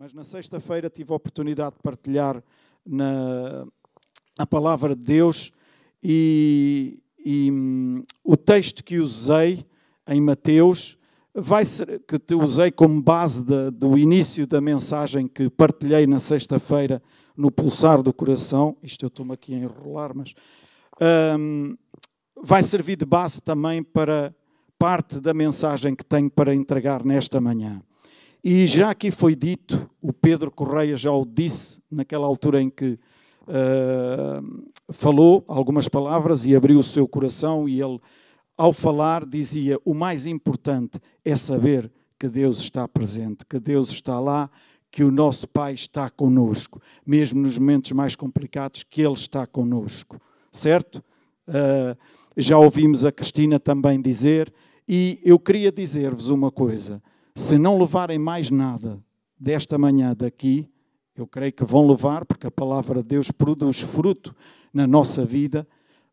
[0.00, 2.40] mas na sexta-feira tive a oportunidade de partilhar
[2.86, 3.66] na,
[4.38, 5.52] a palavra de Deus
[6.00, 9.66] e, e hum, o texto que usei
[10.06, 10.96] em Mateus
[11.34, 17.02] vai ser, que usei como base de, do início da mensagem que partilhei na sexta-feira
[17.36, 18.76] no pulsar do coração.
[18.80, 20.32] Isto eu estou-me aqui a enrolar, mas
[21.36, 21.76] hum,
[22.40, 24.32] vai servir de base também para
[24.78, 27.82] parte da mensagem que tenho para entregar nesta manhã.
[28.42, 32.98] E já aqui foi dito, o Pedro Correia já o disse naquela altura em que
[33.48, 37.98] uh, falou algumas palavras e abriu o seu coração, e ele,
[38.56, 44.20] ao falar, dizia: O mais importante é saber que Deus está presente, que Deus está
[44.20, 44.48] lá,
[44.90, 50.20] que o nosso Pai está conosco, mesmo nos momentos mais complicados, que Ele está conosco,
[50.52, 51.02] certo?
[51.48, 51.98] Uh,
[52.36, 54.52] já ouvimos a Cristina também dizer,
[54.88, 57.02] e eu queria dizer-vos uma coisa
[57.38, 59.00] se não levarem mais nada
[59.38, 60.68] desta manhã daqui,
[61.14, 64.34] eu creio que vão levar, porque a palavra de Deus produz fruto
[64.74, 65.64] na nossa vida,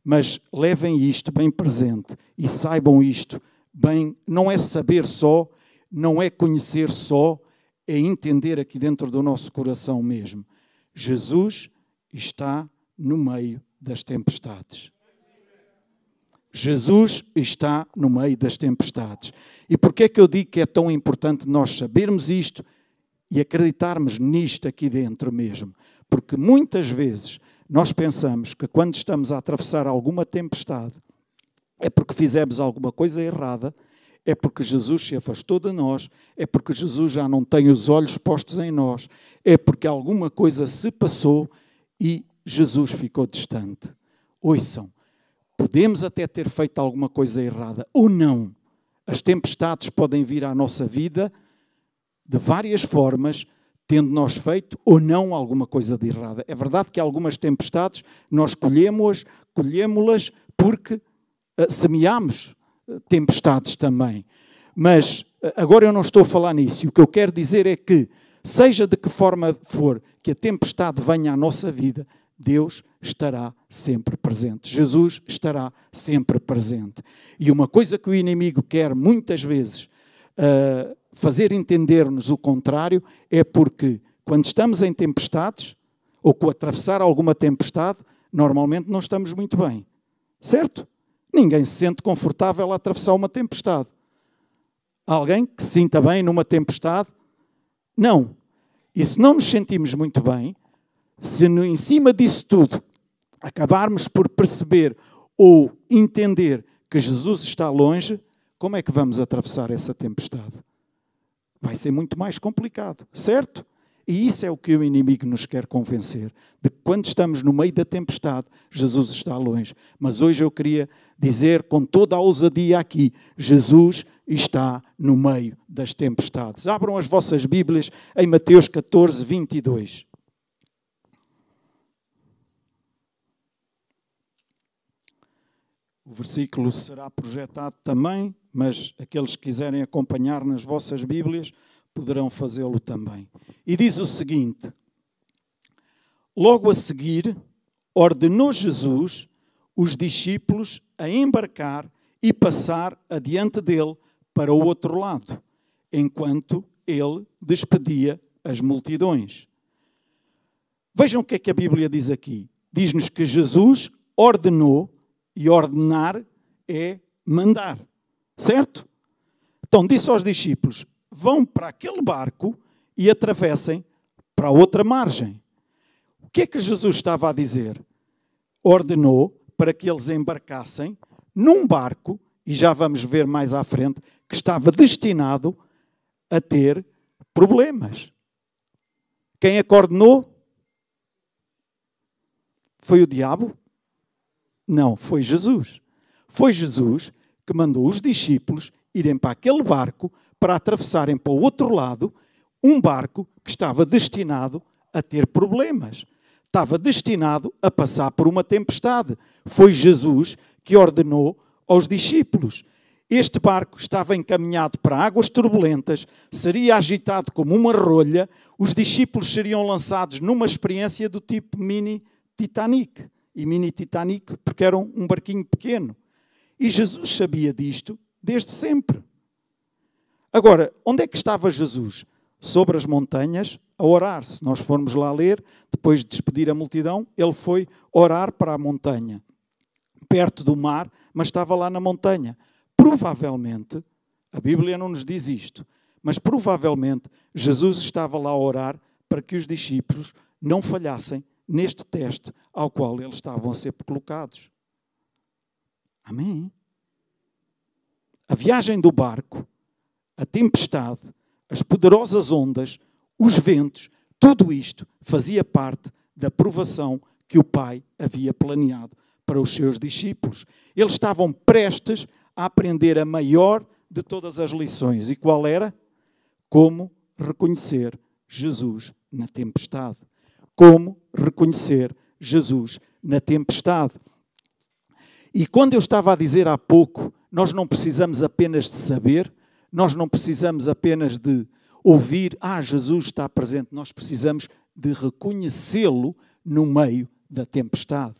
[0.03, 3.41] mas levem isto bem presente e saibam isto
[3.73, 4.15] bem.
[4.27, 5.49] Não é saber só,
[5.91, 7.39] não é conhecer só,
[7.87, 10.45] é entender aqui dentro do nosso coração mesmo.
[10.93, 11.71] Jesus
[12.13, 14.91] está no meio das tempestades.
[16.53, 19.33] Jesus está no meio das tempestades.
[19.69, 22.63] E porquê é que eu digo que é tão importante nós sabermos isto
[23.29, 25.73] e acreditarmos nisto aqui dentro mesmo?
[26.09, 30.93] Porque muitas vezes nós pensamos que quando estamos a atravessar alguma tempestade
[31.79, 33.75] é porque fizemos alguma coisa errada,
[34.25, 38.17] é porque Jesus se afastou de nós, é porque Jesus já não tem os olhos
[38.17, 39.07] postos em nós,
[39.43, 41.49] é porque alguma coisa se passou
[41.99, 43.93] e Jesus ficou distante.
[44.41, 44.91] Ouçam,
[45.57, 48.53] podemos até ter feito alguma coisa errada ou não
[49.07, 51.31] as tempestades podem vir à nossa vida
[52.27, 53.45] de várias formas,
[53.87, 56.43] tendo nós feito ou não alguma coisa de errada.
[56.47, 61.01] É verdade que algumas tempestades nós colhemos-las colhemos porque uh,
[61.69, 62.55] semeamos
[62.87, 64.25] uh, tempestades também.
[64.75, 66.87] Mas uh, agora eu não estou a falar nisso.
[66.87, 68.09] O que eu quero dizer é que,
[68.43, 72.05] seja de que forma for que a tempestade venha à nossa vida,
[72.37, 74.69] Deus estará sempre presente.
[74.69, 77.01] Jesus estará sempre presente.
[77.39, 79.83] E uma coisa que o inimigo quer muitas vezes
[80.37, 83.01] uh, fazer entender-nos o contrário
[83.31, 85.75] é porque quando estamos em tempestades
[86.21, 87.99] ou com atravessar alguma tempestade,
[88.33, 89.85] normalmente não estamos muito bem.
[90.41, 90.87] Certo?
[91.33, 93.87] Ninguém se sente confortável a atravessar uma tempestade.
[95.07, 97.09] Alguém que se sinta bem numa tempestade?
[97.95, 98.35] Não.
[98.95, 100.55] E se não nos sentimos muito bem,
[101.19, 102.83] se em cima disso tudo
[103.41, 104.95] acabarmos por perceber
[105.37, 108.19] ou entender que Jesus está longe,
[108.57, 110.53] como é que vamos atravessar essa tempestade?
[111.61, 113.65] Vai ser muito mais complicado, certo?
[114.07, 116.31] E isso é o que o inimigo nos quer convencer:
[116.61, 119.73] de que quando estamos no meio da tempestade, Jesus está longe.
[119.99, 120.87] Mas hoje eu queria
[121.17, 126.67] dizer com toda a ousadia aqui: Jesus está no meio das tempestades.
[126.67, 130.05] Abram as vossas Bíblias em Mateus 14, 22.
[136.05, 141.51] O versículo será projetado também, mas aqueles que quiserem acompanhar nas vossas Bíblias
[141.95, 143.27] poderão fazê-lo também.
[143.65, 144.71] E diz o seguinte:
[146.37, 147.35] Logo a seguir,
[147.93, 149.27] ordenou Jesus
[149.75, 151.91] os discípulos a embarcar
[152.21, 153.97] e passar adiante dele
[154.31, 155.41] para o outro lado,
[155.91, 159.47] enquanto ele despedia as multidões.
[160.93, 162.47] Vejam o que é que a Bíblia diz aqui.
[162.71, 164.94] Diz-nos que Jesus ordenou
[165.35, 166.23] e ordenar
[166.67, 167.79] é mandar.
[168.37, 168.87] Certo?
[169.67, 172.57] Então disse aos discípulos: vão para aquele barco
[172.97, 173.83] e atravessem
[174.35, 175.41] para a outra margem.
[176.21, 177.79] O que é que Jesus estava a dizer?
[178.63, 180.97] Ordenou para que eles embarcassem
[181.33, 185.57] num barco, e já vamos ver mais à frente, que estava destinado
[186.29, 186.85] a ter
[187.33, 188.11] problemas.
[189.39, 190.25] Quem é que ordenou?
[192.79, 193.57] Foi o diabo?
[194.67, 195.79] Não, foi Jesus.
[196.27, 197.11] Foi Jesus
[197.45, 202.13] que mandou os discípulos irem para aquele barco para atravessarem para o outro lado
[202.63, 206.05] um barco que estava destinado a ter problemas.
[206.47, 209.17] Estava destinado a passar por uma tempestade.
[209.45, 212.63] Foi Jesus que ordenou aos discípulos.
[213.07, 218.27] Este barco estava encaminhado para águas turbulentas, seria agitado como uma rolha,
[218.57, 222.03] os discípulos seriam lançados numa experiência do tipo mini
[222.35, 225.95] Titanic e mini Titanic, porque era um barquinho pequeno.
[226.59, 229.03] E Jesus sabia disto desde sempre.
[230.31, 232.05] Agora, onde é que estava Jesus?
[232.45, 234.23] sobre as montanhas a orar.
[234.23, 238.57] Se nós formos lá ler, depois de despedir a multidão, ele foi orar para a
[238.57, 239.21] montanha,
[240.07, 242.37] perto do mar, mas estava lá na montanha.
[242.77, 243.83] Provavelmente,
[244.31, 245.65] a Bíblia não nos diz isto,
[246.03, 248.79] mas provavelmente Jesus estava lá a orar
[249.09, 254.49] para que os discípulos não falhassem neste teste ao qual eles estavam a ser colocados.
[256.03, 256.49] Amém?
[258.27, 259.45] A viagem do barco,
[260.15, 261.01] a tempestade,
[261.49, 262.79] as poderosas ondas,
[263.19, 269.53] os ventos, tudo isto fazia parte da provação que o Pai havia planeado para os
[269.53, 270.45] seus discípulos.
[270.75, 275.09] Eles estavam prestes a aprender a maior de todas as lições.
[275.09, 275.73] E qual era?
[276.49, 279.99] Como reconhecer Jesus na tempestade.
[280.55, 283.95] Como reconhecer Jesus na tempestade.
[285.33, 289.31] E quando eu estava a dizer há pouco, nós não precisamos apenas de saber,
[289.71, 291.45] nós não precisamos apenas de
[291.83, 298.15] ouvir, ah, Jesus está presente, nós precisamos de reconhecê-lo no meio da tempestade.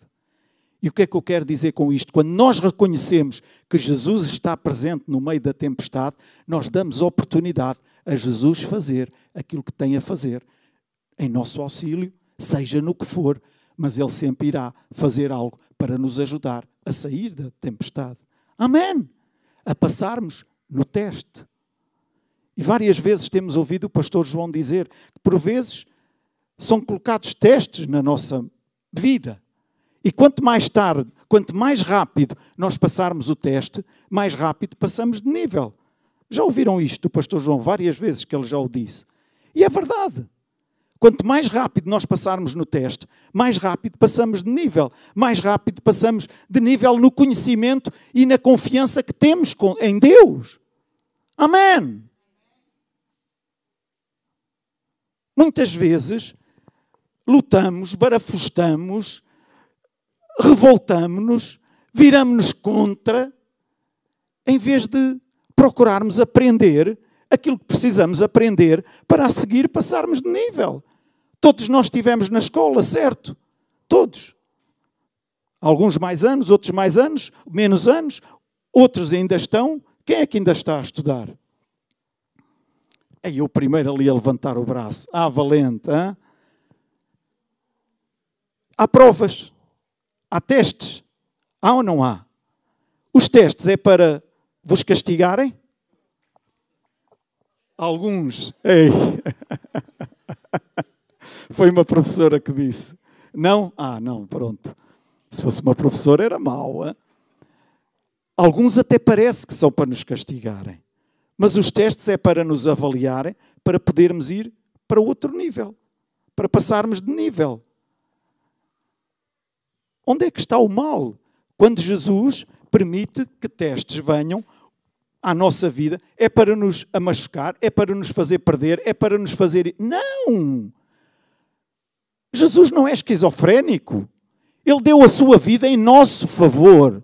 [0.81, 2.13] E o que é que eu quero dizer com isto?
[2.13, 6.15] Quando nós reconhecemos que Jesus está presente no meio da tempestade,
[6.45, 10.45] nós damos oportunidade a Jesus fazer aquilo que tem a fazer
[11.18, 13.42] em nosso auxílio, seja no que for,
[13.77, 18.19] mas Ele sempre irá fazer algo para nos ajudar a sair da tempestade.
[18.57, 19.10] Amém!
[19.66, 21.45] A passarmos no teste.
[22.56, 25.86] E várias vezes temos ouvido o pastor João dizer que, por vezes,
[26.57, 28.45] são colocados testes na nossa
[28.94, 29.42] vida.
[30.04, 35.28] E quanto mais tarde, quanto mais rápido nós passarmos o teste, mais rápido passamos de
[35.28, 35.74] nível.
[36.30, 39.06] Já ouviram isto do pastor João várias vezes que ele já o disse.
[39.54, 40.28] E é verdade.
[41.06, 46.28] Quanto mais rápido nós passarmos no teste, mais rápido passamos de nível, mais rápido passamos
[46.50, 50.60] de nível no conhecimento e na confiança que temos em Deus.
[51.38, 52.04] Amém.
[55.38, 56.34] Muitas vezes
[57.28, 59.22] lutamos, barafustamos,
[60.40, 61.60] revoltamos-nos,
[61.94, 63.31] viramos-nos contra,
[64.44, 65.22] em vez de
[65.56, 66.98] procurarmos aprender
[67.30, 70.84] aquilo que precisamos aprender para a seguir passarmos de nível.
[71.45, 73.38] Todos nós estivemos na escola, certo?
[73.88, 74.36] Todos.
[75.62, 78.19] Alguns mais anos, outros mais anos, menos anos,
[78.74, 79.80] outros ainda estão.
[80.03, 81.30] Quem é que ainda está a estudar?
[83.21, 85.07] É eu primeiro ali a levantar o braço.
[85.13, 86.18] Ah, valente, hein?
[88.75, 89.53] Há provas,
[90.31, 91.03] há testes.
[91.62, 92.25] Há ou não há?
[93.13, 94.24] Os testes é para
[94.63, 95.56] vos castigarem?
[97.77, 98.51] Alguns.
[98.63, 98.89] Ei.
[101.50, 102.97] Foi uma professora que disse.
[103.33, 103.71] Não?
[103.77, 104.75] Ah, não, pronto.
[105.30, 106.86] Se fosse uma professora era mau.
[106.86, 106.95] Hein?
[108.38, 110.81] Alguns até parece que são para nos castigarem.
[111.38, 114.53] Mas os testes é para nos avaliarem, para podermos ir
[114.88, 115.75] para outro nível.
[116.36, 117.62] Para passarmos de nível.
[120.06, 121.18] Onde é que está o mal?
[121.57, 124.44] Quando Jesus permite que testes venham
[125.21, 129.31] à nossa vida, é para nos machucar, é para nos fazer perder, é para nos
[129.31, 129.74] fazer.
[129.80, 130.71] Não!
[132.36, 134.08] Jesus não é esquizofrénico.
[134.66, 137.04] Ele deu a sua vida em nosso favor.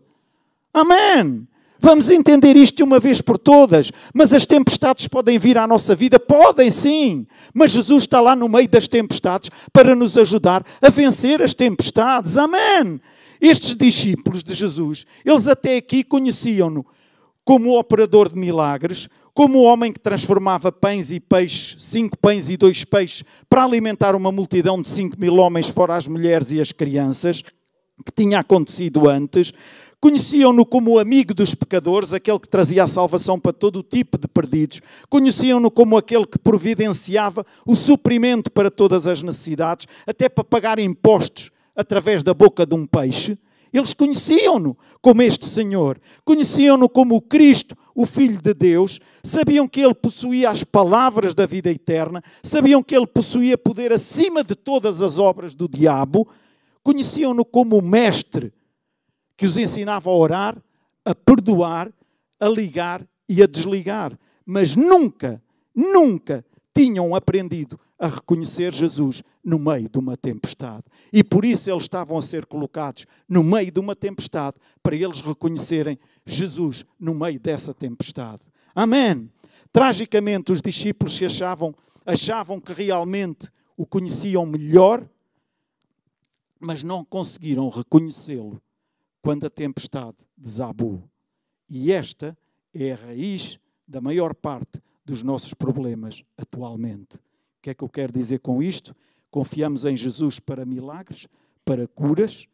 [0.74, 1.48] Amém!
[1.84, 3.92] Vamos entender isto de uma vez por todas.
[4.14, 6.20] Mas as tempestades podem vir à nossa vida?
[6.20, 7.26] Podem sim.
[7.54, 12.38] Mas Jesus está lá no meio das tempestades para nos ajudar a vencer as tempestades.
[12.38, 13.02] Amém.
[13.42, 16.86] Estes discípulos de Jesus, eles até aqui conheciam-no
[17.44, 22.58] como operador de milagres, como o homem que transformava pães e peixes, cinco pães e
[22.58, 26.72] dois peixes, para alimentar uma multidão de cinco mil homens, fora as mulheres e as
[26.72, 29.54] crianças, que tinha acontecido antes.
[30.02, 34.18] Conheciam-no como o amigo dos pecadores, aquele que trazia a salvação para todo o tipo
[34.18, 34.82] de perdidos.
[35.08, 41.52] Conheciam-no como aquele que providenciava o suprimento para todas as necessidades, até para pagar impostos
[41.76, 43.38] através da boca de um peixe.
[43.74, 49.82] Eles conheciam-no como este Senhor, conheciam-no como o Cristo, o Filho de Deus, sabiam que
[49.82, 55.02] ele possuía as palavras da vida eterna, sabiam que ele possuía poder acima de todas
[55.02, 56.28] as obras do diabo,
[56.84, 58.54] conheciam-no como o Mestre
[59.38, 60.62] que os ensinava a orar,
[61.04, 61.92] a perdoar,
[62.40, 64.18] a ligar e a desligar.
[64.46, 65.42] Mas nunca,
[65.74, 70.84] nunca tinham aprendido a reconhecer Jesus no meio de uma tempestade.
[71.12, 75.22] E por isso eles estavam a ser colocados no meio de uma tempestade, para eles
[75.22, 78.42] reconhecerem Jesus no meio dessa tempestade.
[78.76, 79.30] Amém.
[79.72, 81.74] Tragicamente, os discípulos se achavam,
[82.06, 85.08] achavam que realmente o conheciam melhor,
[86.60, 88.62] mas não conseguiram reconhecê-lo
[89.22, 91.04] quando a tempestade desabou.
[91.70, 92.38] E esta
[92.74, 97.16] é a raiz da maior parte dos nossos problemas atualmente.
[97.16, 98.96] O que é que eu quero dizer com isto?
[99.32, 101.26] Confiamos em Jesus para milagres,
[101.64, 102.48] para curas.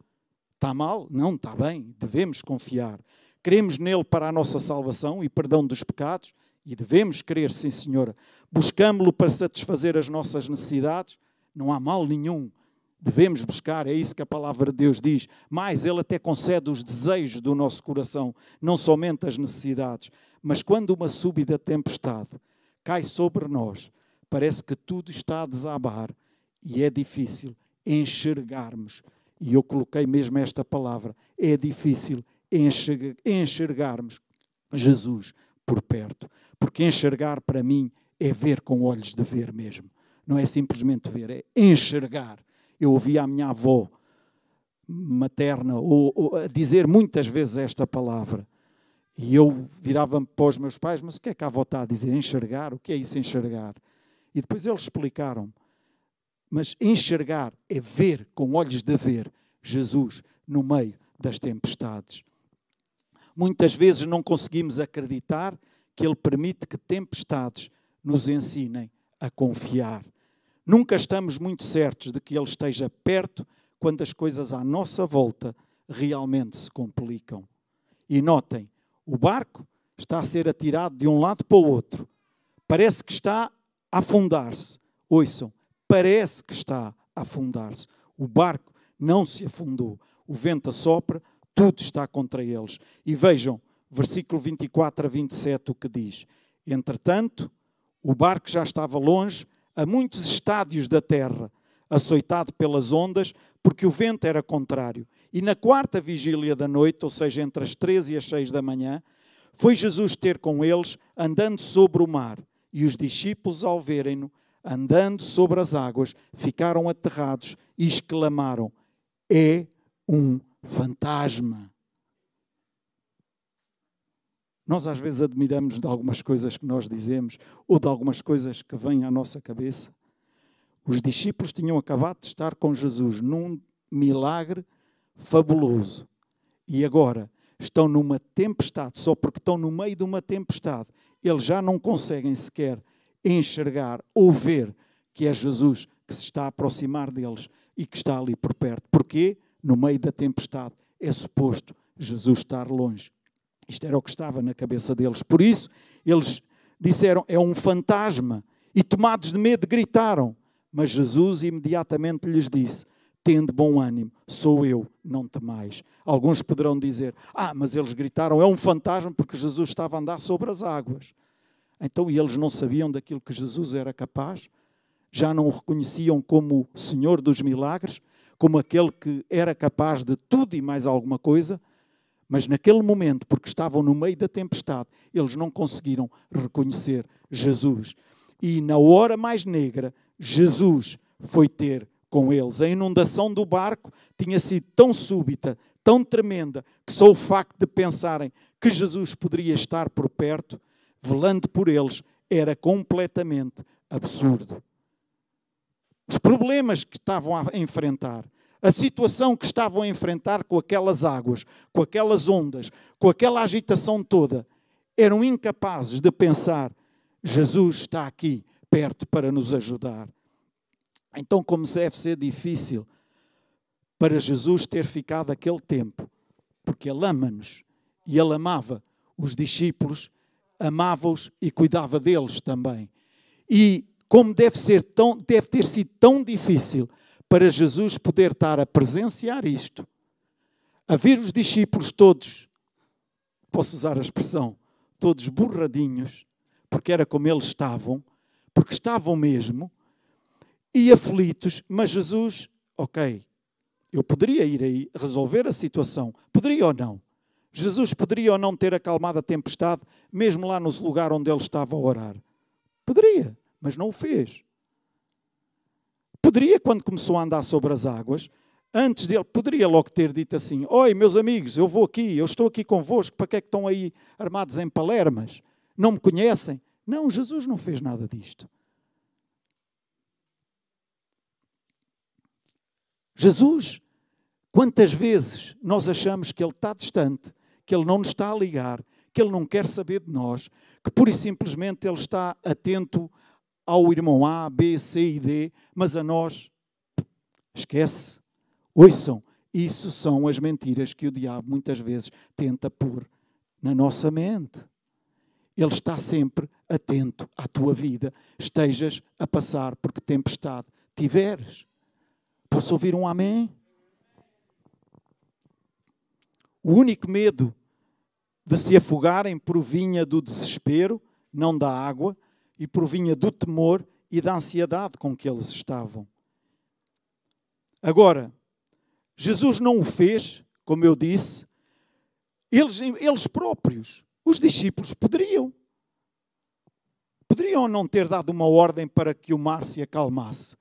[0.54, 1.08] Está mal?
[1.10, 1.92] Não, está bem.
[1.98, 3.00] Devemos confiar.
[3.42, 6.32] Cremos nele para a nossa salvação e perdão dos pecados.
[6.64, 8.14] E devemos crer, sim, Senhora.
[8.50, 11.18] Buscamos-lo para satisfazer as nossas necessidades.
[11.52, 12.48] Não há mal nenhum.
[13.00, 15.26] Devemos buscar, é isso que a palavra de Deus diz.
[15.50, 20.10] Mas Ele até concede os desejos do nosso coração, não somente as necessidades.
[20.42, 22.30] Mas quando uma súbita tempestade
[22.84, 23.90] cai sobre nós,
[24.30, 26.14] parece que tudo está a desabar
[26.62, 29.02] e é difícil enxergarmos.
[29.40, 32.24] E eu coloquei mesmo esta palavra: é difícil
[33.24, 34.20] enxergarmos
[34.72, 35.32] Jesus
[35.64, 36.28] por perto.
[36.58, 39.90] Porque enxergar para mim é ver com olhos de ver mesmo.
[40.26, 42.38] Não é simplesmente ver, é enxergar.
[42.80, 43.88] Eu ouvi a minha avó
[44.86, 48.46] materna ou, ou, dizer muitas vezes esta palavra.
[49.16, 51.82] E eu virava-me para os meus pais, mas o que é que a avó está
[51.82, 52.12] a dizer?
[52.14, 52.72] Enxergar?
[52.72, 53.74] O que é isso enxergar?
[54.34, 55.52] E depois eles explicaram.
[56.50, 62.22] Mas enxergar é ver com olhos de ver Jesus no meio das tempestades.
[63.36, 65.58] Muitas vezes não conseguimos acreditar
[65.94, 67.70] que Ele permite que tempestades
[68.02, 68.90] nos ensinem
[69.20, 70.04] a confiar.
[70.64, 73.46] Nunca estamos muito certos de que Ele esteja perto
[73.78, 75.54] quando as coisas à nossa volta
[75.88, 77.44] realmente se complicam.
[78.08, 78.70] E notem,
[79.06, 82.08] o barco está a ser atirado de um lado para o outro.
[82.66, 83.50] Parece que está
[83.90, 84.78] a afundar-se.
[85.08, 85.52] Ouçam,
[85.88, 87.86] parece que está a afundar-se.
[88.16, 89.98] O barco não se afundou.
[90.26, 91.22] O vento assopra,
[91.54, 92.78] tudo está contra eles.
[93.04, 96.26] E vejam, versículo 24 a 27, o que diz:
[96.66, 97.50] Entretanto,
[98.02, 101.50] o barco já estava longe a muitos estádios da terra,
[101.88, 105.06] açoitado pelas ondas, porque o vento era contrário.
[105.32, 108.60] E na quarta vigília da noite, ou seja, entre as três e as seis da
[108.60, 109.02] manhã,
[109.52, 112.38] foi Jesus ter com eles, andando sobre o mar.
[112.72, 114.30] E os discípulos, ao verem-no,
[114.64, 118.72] andando sobre as águas, ficaram aterrados e exclamaram:
[119.30, 119.66] É
[120.08, 121.70] um fantasma.
[124.66, 128.76] Nós às vezes admiramos de algumas coisas que nós dizemos ou de algumas coisas que
[128.76, 129.90] vêm à nossa cabeça.
[130.84, 133.58] Os discípulos tinham acabado de estar com Jesus num
[133.90, 134.64] milagre
[135.16, 136.06] fabuloso
[136.66, 140.88] e agora estão numa tempestade, só porque estão no meio de uma tempestade,
[141.24, 142.82] eles já não conseguem sequer
[143.24, 144.74] enxergar ou ver
[145.12, 148.84] que é Jesus que se está a aproximar deles e que está ali por perto.
[148.90, 149.36] Porquê?
[149.62, 153.10] No meio da tempestade é suposto Jesus estar longe.
[153.68, 155.22] Isto era o que estava na cabeça deles.
[155.22, 155.68] Por isso,
[156.06, 156.40] eles
[156.80, 158.42] disseram: é um fantasma.
[158.74, 160.36] E tomados de medo, gritaram.
[160.72, 162.86] Mas Jesus imediatamente lhes disse:
[163.22, 165.82] Tende bom ânimo, sou eu, não temais.
[166.04, 170.18] Alguns poderão dizer: Ah, mas eles gritaram, é um fantasma porque Jesus estava a andar
[170.18, 171.12] sobre as águas.
[171.80, 174.48] Então, e eles não sabiam daquilo que Jesus era capaz?
[175.12, 178.00] Já não o reconheciam como o Senhor dos milagres?
[178.36, 181.60] Como aquele que era capaz de tudo e mais alguma coisa?
[182.28, 187.94] Mas naquele momento, porque estavam no meio da tempestade, eles não conseguiram reconhecer Jesus.
[188.40, 192.60] E na hora mais negra, Jesus foi ter com eles.
[192.60, 197.66] A inundação do barco tinha sido tão súbita, tão tremenda, que só o facto de
[197.66, 200.60] pensarem que Jesus poderia estar por perto,
[201.00, 204.62] velando por eles, era completamente absurdo.
[206.06, 208.24] Os problemas que estavam a enfrentar,
[208.60, 214.02] a situação que estavam a enfrentar com aquelas águas, com aquelas ondas, com aquela agitação
[214.02, 214.46] toda,
[214.96, 216.72] eram incapazes de pensar:
[217.22, 220.08] Jesus está aqui perto para nos ajudar.
[221.16, 222.86] Então, como deve ser difícil
[223.98, 226.08] para Jesus ter ficado aquele tempo,
[226.64, 227.64] porque Ele ama-nos
[228.06, 228.82] e Ele amava
[229.16, 230.10] os discípulos,
[230.58, 232.88] amava-os e cuidava deles também.
[233.48, 236.88] E como deve, ser tão, deve ter sido tão difícil
[237.28, 239.86] para Jesus poder estar a presenciar isto,
[240.86, 242.48] a ver os discípulos todos,
[243.50, 244.56] posso usar a expressão,
[244.98, 246.24] todos borradinhos,
[246.70, 248.02] porque era como eles estavam,
[248.54, 249.70] porque estavam mesmo,
[250.74, 253.24] e aflitos, mas Jesus, ok,
[253.92, 257.00] eu poderia ir aí resolver a situação, poderia ou não.
[257.52, 261.74] Jesus poderia ou não ter acalmado a tempestade, mesmo lá no lugar onde ele estava
[261.74, 262.16] a orar.
[262.84, 264.44] Poderia, mas não o fez.
[266.20, 268.28] Poderia, quando começou a andar sobre as águas,
[268.72, 272.46] antes dele, poderia logo ter dito assim: Oi, meus amigos, eu vou aqui, eu estou
[272.46, 275.42] aqui convosco, para que é que estão aí armados em palermas?
[275.76, 276.60] Não me conhecem?
[276.86, 278.48] Não, Jesus não fez nada disto.
[283.14, 283.80] Jesus,
[284.52, 287.32] quantas vezes nós achamos que Ele está distante,
[287.68, 288.82] que Ele não nos está a ligar,
[289.12, 290.48] que Ele não quer saber de nós,
[290.82, 293.10] que pura e simplesmente Ele está atento
[293.66, 296.50] ao irmão A, B, C e D, mas a nós,
[297.54, 298.20] esquece.
[298.74, 299.22] Ouçam,
[299.52, 303.06] isso são as mentiras que o diabo muitas vezes tenta pôr
[303.60, 304.64] na nossa mente.
[305.54, 311.66] Ele está sempre atento à tua vida, estejas a passar por que tempestade tiveres.
[312.48, 313.54] Posso ouvir um amém?
[316.62, 317.54] O único medo
[318.48, 322.16] de se afogarem provinha do desespero, não da água,
[322.58, 326.08] e provinha do temor e da ansiedade com que eles estavam.
[327.82, 328.32] Agora,
[329.14, 331.46] Jesus não o fez, como eu disse,
[332.50, 335.52] eles, eles próprios, os discípulos, poderiam.
[337.28, 340.56] Poderiam não ter dado uma ordem para que o mar se acalmasse.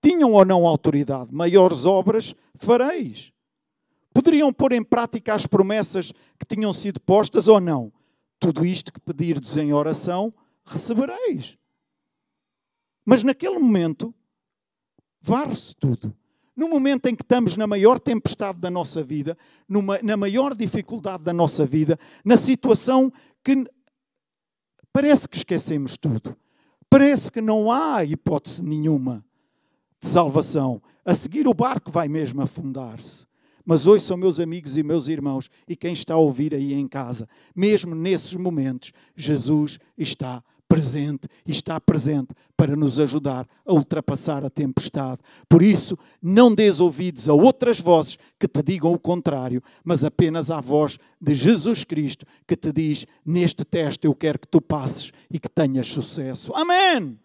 [0.00, 1.34] Tinham ou não autoridade?
[1.34, 3.30] Maiores obras fareis.
[4.16, 7.92] Poderiam pôr em prática as promessas que tinham sido postas ou não?
[8.40, 10.32] Tudo isto que pedirdes em oração,
[10.64, 11.58] recebereis.
[13.04, 14.14] Mas naquele momento,
[15.20, 16.16] varre-se tudo.
[16.56, 19.36] No momento em que estamos na maior tempestade da nossa vida,
[19.68, 23.12] numa, na maior dificuldade da nossa vida, na situação
[23.44, 23.70] que
[24.94, 26.34] parece que esquecemos tudo,
[26.88, 29.22] parece que não há hipótese nenhuma
[30.00, 30.80] de salvação.
[31.04, 33.26] A seguir, o barco vai mesmo afundar-se.
[33.66, 36.86] Mas hoje são meus amigos e meus irmãos e quem está a ouvir aí em
[36.86, 44.44] casa, mesmo nesses momentos, Jesus está presente e está presente para nos ajudar a ultrapassar
[44.44, 45.20] a tempestade.
[45.48, 50.50] Por isso, não des ouvidos a outras vozes que te digam o contrário, mas apenas
[50.50, 55.12] à voz de Jesus Cristo que te diz: Neste teste eu quero que tu passes
[55.30, 56.52] e que tenhas sucesso.
[56.54, 57.18] Amém!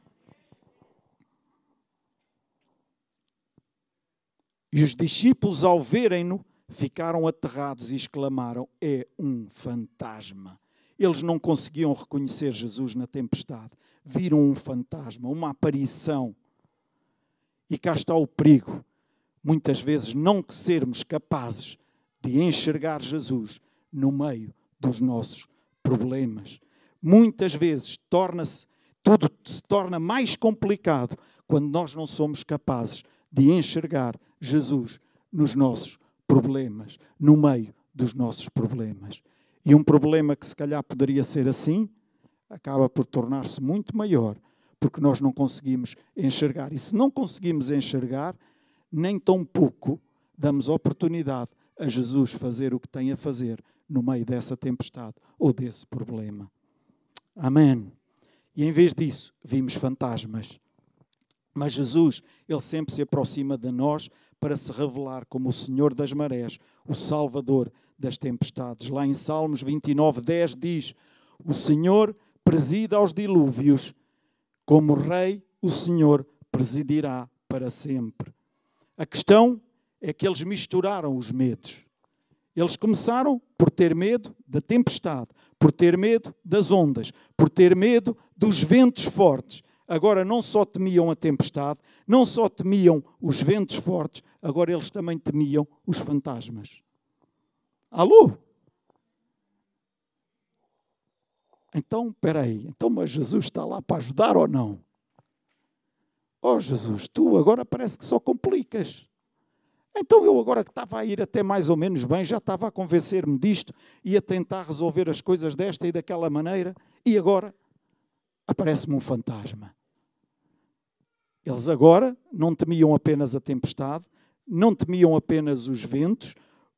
[4.72, 10.60] E os discípulos, ao verem-no, ficaram aterrados e exclamaram: É um fantasma.
[10.98, 13.72] Eles não conseguiam reconhecer Jesus na tempestade.
[14.06, 16.36] Viram um fantasma, uma aparição.
[17.70, 18.84] E cá está o perigo.
[19.44, 21.78] Muitas vezes não sermos capazes
[22.22, 23.60] de enxergar Jesus
[23.92, 25.48] no meio dos nossos
[25.82, 26.60] problemas.
[27.02, 28.68] Muitas vezes torna-se
[29.04, 31.18] tudo se torna mais complicado
[31.48, 35.00] quando nós não somos capazes de enxergar Jesus
[35.32, 39.22] nos nossos problemas, no meio dos nossos problemas.
[39.64, 41.88] E um problema que se calhar poderia ser assim,
[42.50, 44.36] acaba por tornar-se muito maior,
[44.80, 46.74] porque nós não conseguimos enxergar.
[46.74, 48.36] E se não conseguimos enxergar,
[48.92, 50.02] nem tão pouco
[50.38, 55.52] damos oportunidade a Jesus fazer o que tem a fazer no meio dessa tempestade ou
[55.52, 56.50] desse problema.
[57.36, 57.92] Amém.
[58.56, 60.61] E em vez disso, vimos fantasmas.
[61.54, 64.10] Mas Jesus, ele sempre se aproxima de nós
[64.40, 68.90] para se revelar como o Senhor das marés, o Salvador das tempestades.
[68.90, 70.96] Lá em Salmos 29, 10 diz:
[71.46, 73.94] O Senhor preside aos dilúvios,
[74.66, 78.34] como Rei, o Senhor presidirá para sempre.
[78.98, 79.62] A questão
[80.02, 81.86] é que eles misturaram os medos.
[82.56, 88.18] Eles começaram por ter medo da tempestade, por ter medo das ondas, por ter medo
[88.36, 91.78] dos ventos fortes agora não só temiam a tempestade,
[92.08, 96.82] não só temiam os ventos fortes, agora eles também temiam os fantasmas.
[97.92, 98.32] Alô?
[101.76, 104.80] Então, espera aí, então, mas Jesus está lá para ajudar ou não?
[106.42, 109.06] Oh Jesus, tu agora parece que só complicas.
[109.96, 112.72] Então eu agora que estava a ir até mais ou menos bem, já estava a
[112.72, 113.74] convencer-me disto
[114.06, 116.74] e a tentar resolver as coisas desta e daquela maneira,
[117.06, 117.54] e agora
[118.48, 119.76] aparece-me um fantasma.
[121.46, 124.06] Eles agora não temiam apenas a tempestade,
[124.48, 126.36] não temiam apenas os ventos,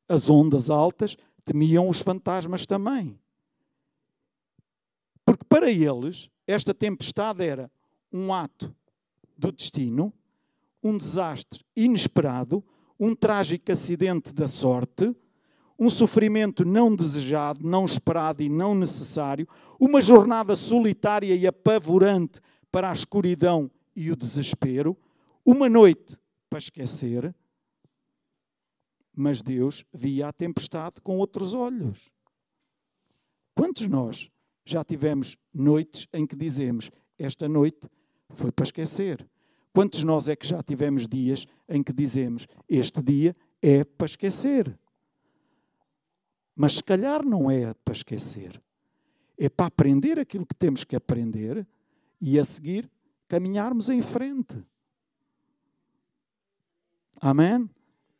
[0.07, 3.19] as ondas altas, temiam os fantasmas também.
[5.25, 7.71] Porque para eles, esta tempestade era
[8.11, 8.73] um ato
[9.37, 10.13] do destino,
[10.81, 12.63] um desastre inesperado,
[12.99, 15.15] um trágico acidente da sorte,
[15.79, 19.47] um sofrimento não desejado, não esperado e não necessário,
[19.79, 22.39] uma jornada solitária e apavorante
[22.71, 24.97] para a escuridão e o desespero,
[25.45, 26.17] uma noite
[26.49, 27.33] para esquecer,
[29.15, 32.11] mas Deus via a tempestade com outros olhos.
[33.55, 34.31] Quantos nós
[34.65, 37.87] já tivemos noites em que dizemos: Esta noite
[38.29, 39.27] foi para esquecer?
[39.71, 44.77] Quantos nós é que já tivemos dias em que dizemos: Este dia é para esquecer?
[46.55, 48.61] Mas se calhar não é para esquecer.
[49.37, 51.67] É para aprender aquilo que temos que aprender
[52.21, 52.89] e a seguir
[53.27, 54.63] caminharmos em frente.
[57.19, 57.69] Amém?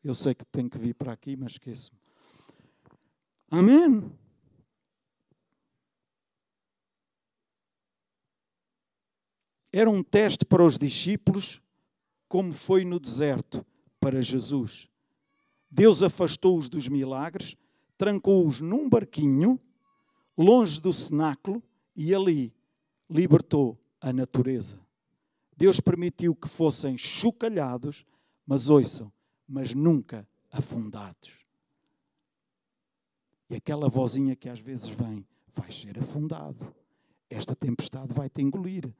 [0.03, 1.97] Eu sei que tenho que vir para aqui, mas esqueço-me.
[3.49, 4.11] Amém?
[9.71, 11.61] Era um teste para os discípulos,
[12.27, 13.65] como foi no deserto
[13.99, 14.89] para Jesus.
[15.69, 17.55] Deus afastou-os dos milagres,
[17.97, 19.59] trancou-os num barquinho,
[20.37, 21.63] longe do cenáculo,
[21.95, 22.53] e ali
[23.09, 24.82] libertou a natureza.
[25.55, 28.05] Deus permitiu que fossem chocalhados,
[28.45, 29.11] mas ouçam,
[29.47, 31.39] mas nunca afundados.
[33.49, 36.73] E aquela vozinha que às vezes vem, vai ser afundado.
[37.29, 38.91] Esta tempestade vai te engolir.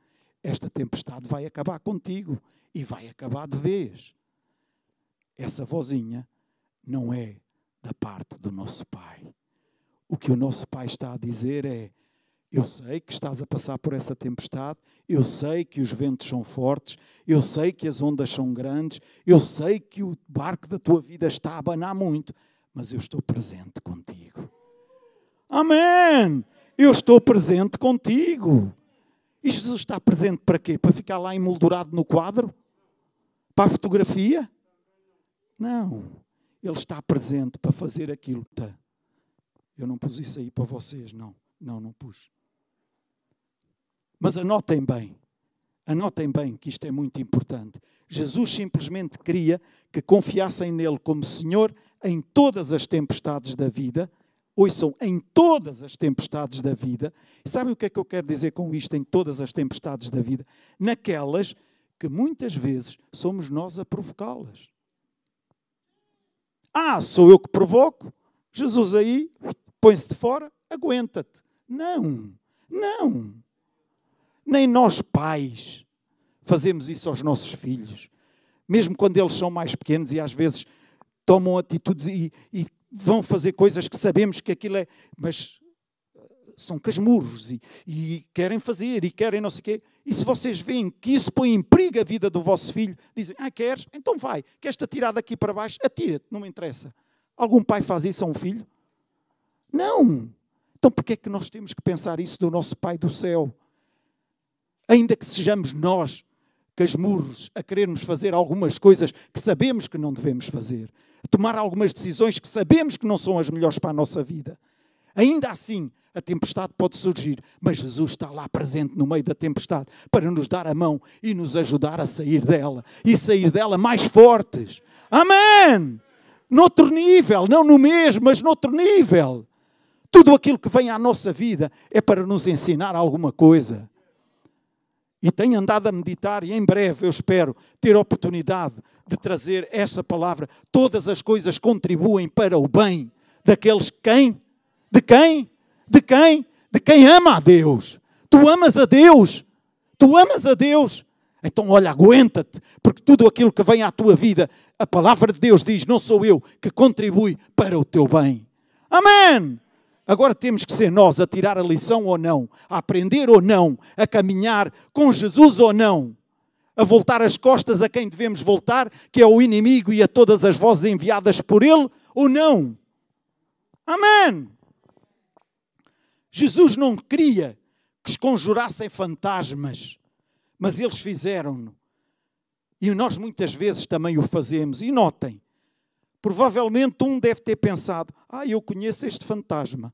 [0.42, 2.42] Esta tempestade vai acabar contigo
[2.74, 4.14] e vai acabar de vez.
[5.38, 6.28] Essa vozinha
[6.86, 7.38] não é
[7.82, 9.34] da parte do nosso Pai.
[10.08, 11.92] O que o nosso Pai está a dizer é:
[12.54, 14.78] eu sei que estás a passar por essa tempestade,
[15.10, 19.40] eu sei que os ventos são fortes, eu sei que as ondas são grandes, eu
[19.40, 22.32] sei que o barco da tua vida está a abanar muito,
[22.72, 24.48] mas eu estou presente contigo.
[25.50, 26.46] Amém!
[26.78, 28.72] Eu estou presente contigo.
[29.44, 30.78] E Jesus está presente para quê?
[30.78, 32.54] Para ficar lá emoldurado no quadro?
[33.56, 34.48] Para a fotografia?
[35.58, 36.06] Não.
[36.62, 38.46] Ele está presente para fazer aquilo.
[39.76, 41.36] Eu não pus isso aí para vocês, não.
[41.60, 42.32] Não, não pus.
[44.24, 45.18] Mas anotem bem.
[45.86, 47.78] Anotem bem que isto é muito importante.
[48.08, 49.60] Jesus simplesmente queria
[49.92, 54.10] que confiassem nele como Senhor em todas as tempestades da vida.
[54.56, 57.14] Ouçam, em todas as tempestades da vida.
[57.44, 60.10] E sabem o que é que eu quero dizer com isto, em todas as tempestades
[60.10, 60.48] da vida?
[60.80, 61.54] Naquelas
[62.00, 64.70] que muitas vezes somos nós a provocá-las.
[66.74, 68.14] Ah, sou eu que provoco?
[68.54, 69.30] Jesus aí
[69.82, 71.42] põe-se de fora, aguenta-te.
[71.68, 72.32] Não,
[72.70, 73.43] não.
[74.46, 75.86] Nem nós pais
[76.42, 78.10] fazemos isso aos nossos filhos.
[78.68, 80.66] Mesmo quando eles são mais pequenos e às vezes
[81.26, 84.88] tomam atitudes e, e vão fazer coisas que sabemos que aquilo é.
[85.18, 85.60] Mas
[86.56, 89.82] são casmurros e, e, querem fazer e querem não sei o quê.
[90.06, 93.36] E se vocês veem que isso põe em perigo a vida do vosso filho, dizem:
[93.40, 93.88] Ah, queres?
[93.94, 94.44] Então vai.
[94.60, 95.78] Queres-te atirar daqui para baixo?
[95.84, 96.94] Atira-te, não me interessa.
[97.36, 98.66] Algum pai faz isso a um filho?
[99.72, 100.30] Não.
[100.78, 103.54] Então porquê é que nós temos que pensar isso do nosso Pai do céu?
[104.88, 106.24] Ainda que sejamos nós,
[106.76, 110.90] casmurros, a querermos fazer algumas coisas que sabemos que não devemos fazer,
[111.30, 114.58] tomar algumas decisões que sabemos que não são as melhores para a nossa vida.
[115.16, 119.88] Ainda assim, a tempestade pode surgir, mas Jesus está lá presente no meio da tempestade
[120.12, 124.04] para nos dar a mão e nos ajudar a sair dela e sair dela mais
[124.04, 124.82] fortes.
[125.10, 126.00] Amém!
[126.50, 129.46] Noutro nível, não no mesmo, mas noutro nível.
[130.12, 133.90] Tudo aquilo que vem à nossa vida é para nos ensinar alguma coisa.
[135.24, 138.76] E tenho andado a meditar, e em breve eu espero ter oportunidade
[139.08, 140.50] de trazer essa palavra.
[140.70, 143.10] Todas as coisas contribuem para o bem
[143.42, 144.42] daqueles quem?
[144.92, 145.50] De quem?
[145.88, 146.46] De quem?
[146.70, 148.02] De quem ama a Deus.
[148.30, 149.46] Tu amas a Deus.
[149.98, 151.06] Tu amas a Deus.
[151.42, 155.64] Então, olha, aguenta-te, porque tudo aquilo que vem à tua vida, a palavra de Deus
[155.64, 158.46] diz: não sou eu que contribui para o teu bem.
[158.90, 159.58] Amém!
[160.06, 163.78] Agora temos que ser nós a tirar a lição ou não, a aprender ou não,
[163.96, 166.16] a caminhar com Jesus ou não,
[166.76, 170.44] a voltar as costas a quem devemos voltar, que é o inimigo e a todas
[170.44, 172.78] as vozes enviadas por ele, ou não.
[173.86, 174.50] Amém!
[176.32, 177.58] Jesus não queria
[178.04, 179.98] que se conjurassem fantasmas,
[180.60, 181.76] mas eles fizeram-no.
[182.82, 184.82] E nós muitas vezes também o fazemos.
[184.82, 185.40] E notem,
[186.24, 189.94] provavelmente um deve ter pensado: ah, eu conheço este fantasma.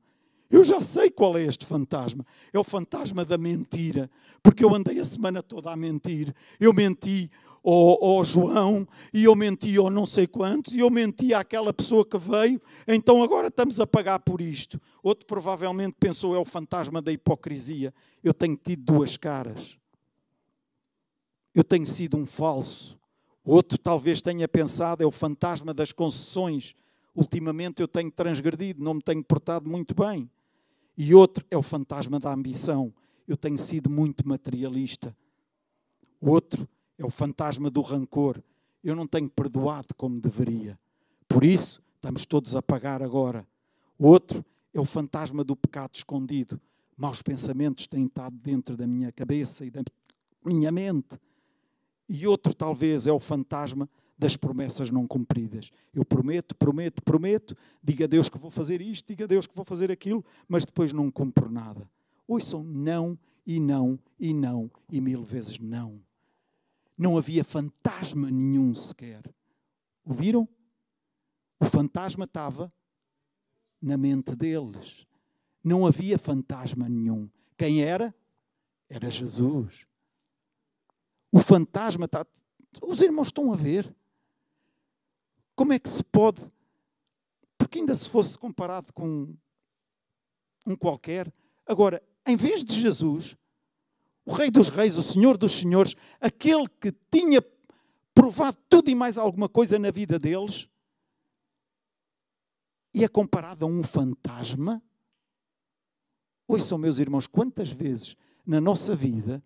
[0.50, 2.26] Eu já sei qual é este fantasma.
[2.54, 4.10] É o fantasma da mentira.
[4.42, 6.34] Porque eu andei a semana toda a mentir.
[6.60, 7.30] Eu menti
[7.64, 12.06] ao, ao, João, e eu menti ao não sei quantos, e eu menti àquela pessoa
[12.06, 14.82] que veio, então agora estamos a pagar por isto.
[15.04, 17.94] Outro provavelmente pensou é o fantasma da hipocrisia.
[18.24, 19.78] Eu tenho tido duas caras.
[21.54, 22.99] Eu tenho sido um falso.
[23.52, 26.76] Outro talvez tenha pensado é o fantasma das concessões.
[27.16, 30.30] Ultimamente eu tenho transgredido, não me tenho portado muito bem.
[30.96, 32.94] E outro é o fantasma da ambição.
[33.28, 35.18] Eu tenho sido muito materialista.
[36.22, 38.40] Outro é o fantasma do rancor.
[38.84, 40.78] Eu não tenho perdoado como deveria.
[41.28, 43.48] Por isso, estamos todos a pagar agora.
[43.98, 46.62] Outro é o fantasma do pecado escondido.
[46.96, 49.82] Maus pensamentos têm estado dentro da minha cabeça e da
[50.46, 51.18] minha mente.
[52.10, 55.72] E outro, talvez, é o fantasma das promessas não cumpridas.
[55.94, 59.56] Eu prometo, prometo, prometo, diga a Deus que vou fazer isto, diga a Deus que
[59.56, 61.90] vou fazer aquilo, mas depois não cumpro nada.
[62.28, 66.02] Ouçam não e não e não e mil vezes não
[67.00, 69.24] não havia fantasma nenhum sequer.
[70.04, 70.50] Ouviram?
[71.58, 72.72] O fantasma estava
[73.82, 75.08] na mente deles.
[75.64, 77.30] Não havia fantasma nenhum.
[77.58, 78.14] Quem era?
[78.90, 79.88] Era Jesus.
[81.32, 82.26] O fantasma está.
[82.82, 83.94] Os irmãos estão a ver.
[85.56, 86.52] Como é que se pode.
[87.58, 89.36] Porque ainda se fosse comparado com
[90.66, 91.32] um qualquer.
[91.66, 93.38] Agora, em vez de Jesus,
[94.26, 97.44] o Rei dos Reis, o Senhor dos Senhores, aquele que tinha
[98.14, 100.70] provado tudo e mais alguma coisa na vida deles,
[102.94, 104.82] e é comparado a um fantasma.
[106.48, 108.16] Ouçam, meus irmãos, quantas vezes
[108.46, 109.44] na nossa vida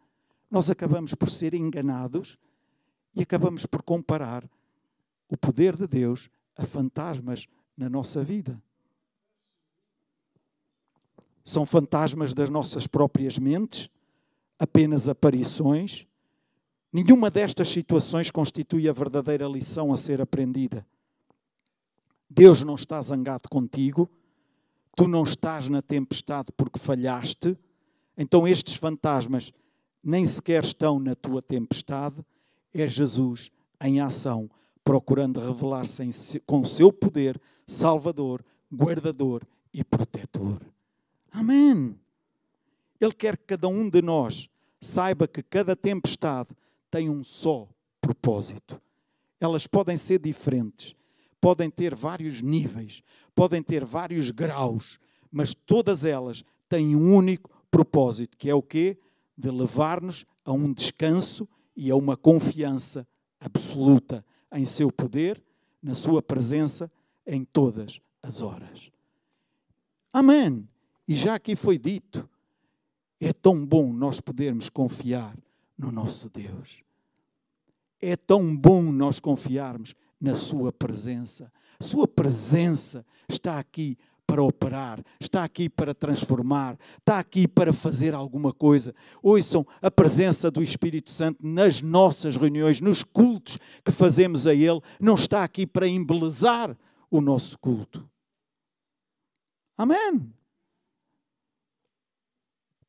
[0.54, 2.38] nós acabamos por ser enganados
[3.16, 4.48] e acabamos por comparar
[5.28, 8.62] o poder de Deus a fantasmas na nossa vida.
[11.44, 13.90] São fantasmas das nossas próprias mentes,
[14.60, 16.06] apenas aparições.
[16.92, 20.86] Nenhuma destas situações constitui a verdadeira lição a ser aprendida.
[22.30, 24.08] Deus não está zangado contigo,
[24.96, 27.58] tu não estás na tempestade porque falhaste,
[28.16, 29.52] então estes fantasmas
[30.04, 32.24] nem sequer estão na tua tempestade,
[32.74, 33.50] é Jesus
[33.82, 34.50] em ação,
[34.84, 40.62] procurando revelar-se com o seu poder salvador, guardador e protetor.
[41.32, 41.96] Amém.
[43.00, 44.50] Ele quer que cada um de nós
[44.82, 46.50] saiba que cada tempestade
[46.92, 47.68] tem um só
[48.02, 48.80] propósito.
[49.40, 50.96] Elas podem ser diferentes,
[51.40, 53.02] podem ter vários níveis,
[53.34, 55.00] podem ter vários graus,
[55.32, 58.98] mas todas elas têm um único propósito, que é o quê?
[59.38, 63.08] De levar-nos a um descanso e a uma confiança
[63.40, 65.42] absoluta em seu poder,
[65.82, 66.92] na sua presença,
[67.26, 68.92] em todas as horas.
[70.12, 70.68] Amém.
[71.08, 72.30] E já aqui foi dito,
[73.20, 75.36] é tão bom nós podermos confiar
[75.78, 76.84] no nosso Deus.
[78.00, 81.52] É tão bom nós confiarmos na Sua presença.
[81.80, 83.98] Sua presença está aqui
[84.34, 88.96] para operar, está aqui para transformar, está aqui para fazer alguma coisa.
[89.22, 94.82] Ouçam a presença do Espírito Santo nas nossas reuniões, nos cultos que fazemos a Ele,
[95.00, 96.76] não está aqui para embelezar
[97.12, 98.10] o nosso culto.
[99.78, 100.34] Amém.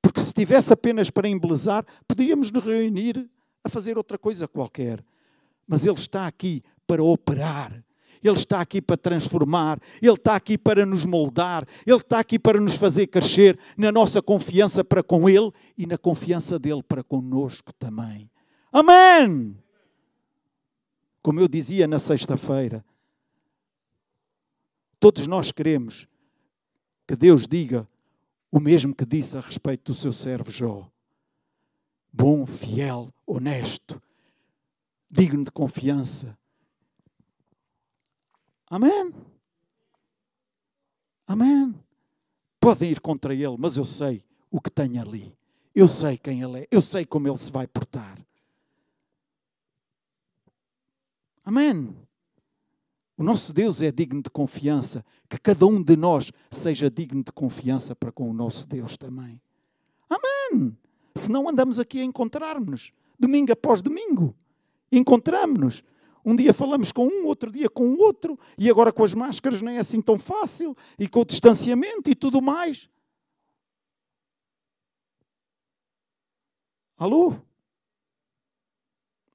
[0.00, 3.30] Porque se tivesse apenas para embelezar, podíamos nos reunir
[3.62, 5.04] a fazer outra coisa qualquer.
[5.66, 7.84] Mas Ele está aqui para operar.
[8.24, 12.58] Ele está aqui para transformar, Ele está aqui para nos moldar, Ele está aqui para
[12.58, 17.70] nos fazer crescer na nossa confiança para com Ele e na confiança dele para conosco
[17.74, 18.30] também.
[18.72, 19.56] Amém!
[21.22, 22.84] Como eu dizia na sexta-feira,
[24.98, 26.08] todos nós queremos
[27.06, 27.86] que Deus diga
[28.50, 30.90] o mesmo que disse a respeito do seu servo Jó.
[32.12, 34.00] Bom, fiel, honesto,
[35.10, 36.38] digno de confiança.
[38.68, 39.14] Amém.
[41.26, 41.74] Amém.
[42.60, 45.36] Podem ir contra ele, mas eu sei o que tem ali.
[45.74, 46.68] Eu sei quem ele é.
[46.70, 48.18] Eu sei como ele se vai portar.
[51.44, 51.94] Amém.
[53.16, 55.04] O nosso Deus é digno de confiança.
[55.28, 59.40] Que cada um de nós seja digno de confiança para com o nosso Deus também.
[60.08, 60.76] Amém.
[61.14, 64.34] Senão andamos aqui a encontrar-nos, domingo após domingo.
[64.90, 65.82] Encontramos-nos.
[66.24, 69.60] Um dia falamos com um, outro dia com o outro, e agora com as máscaras
[69.60, 72.88] nem é assim tão fácil, e com o distanciamento e tudo mais.
[76.96, 77.34] Alô?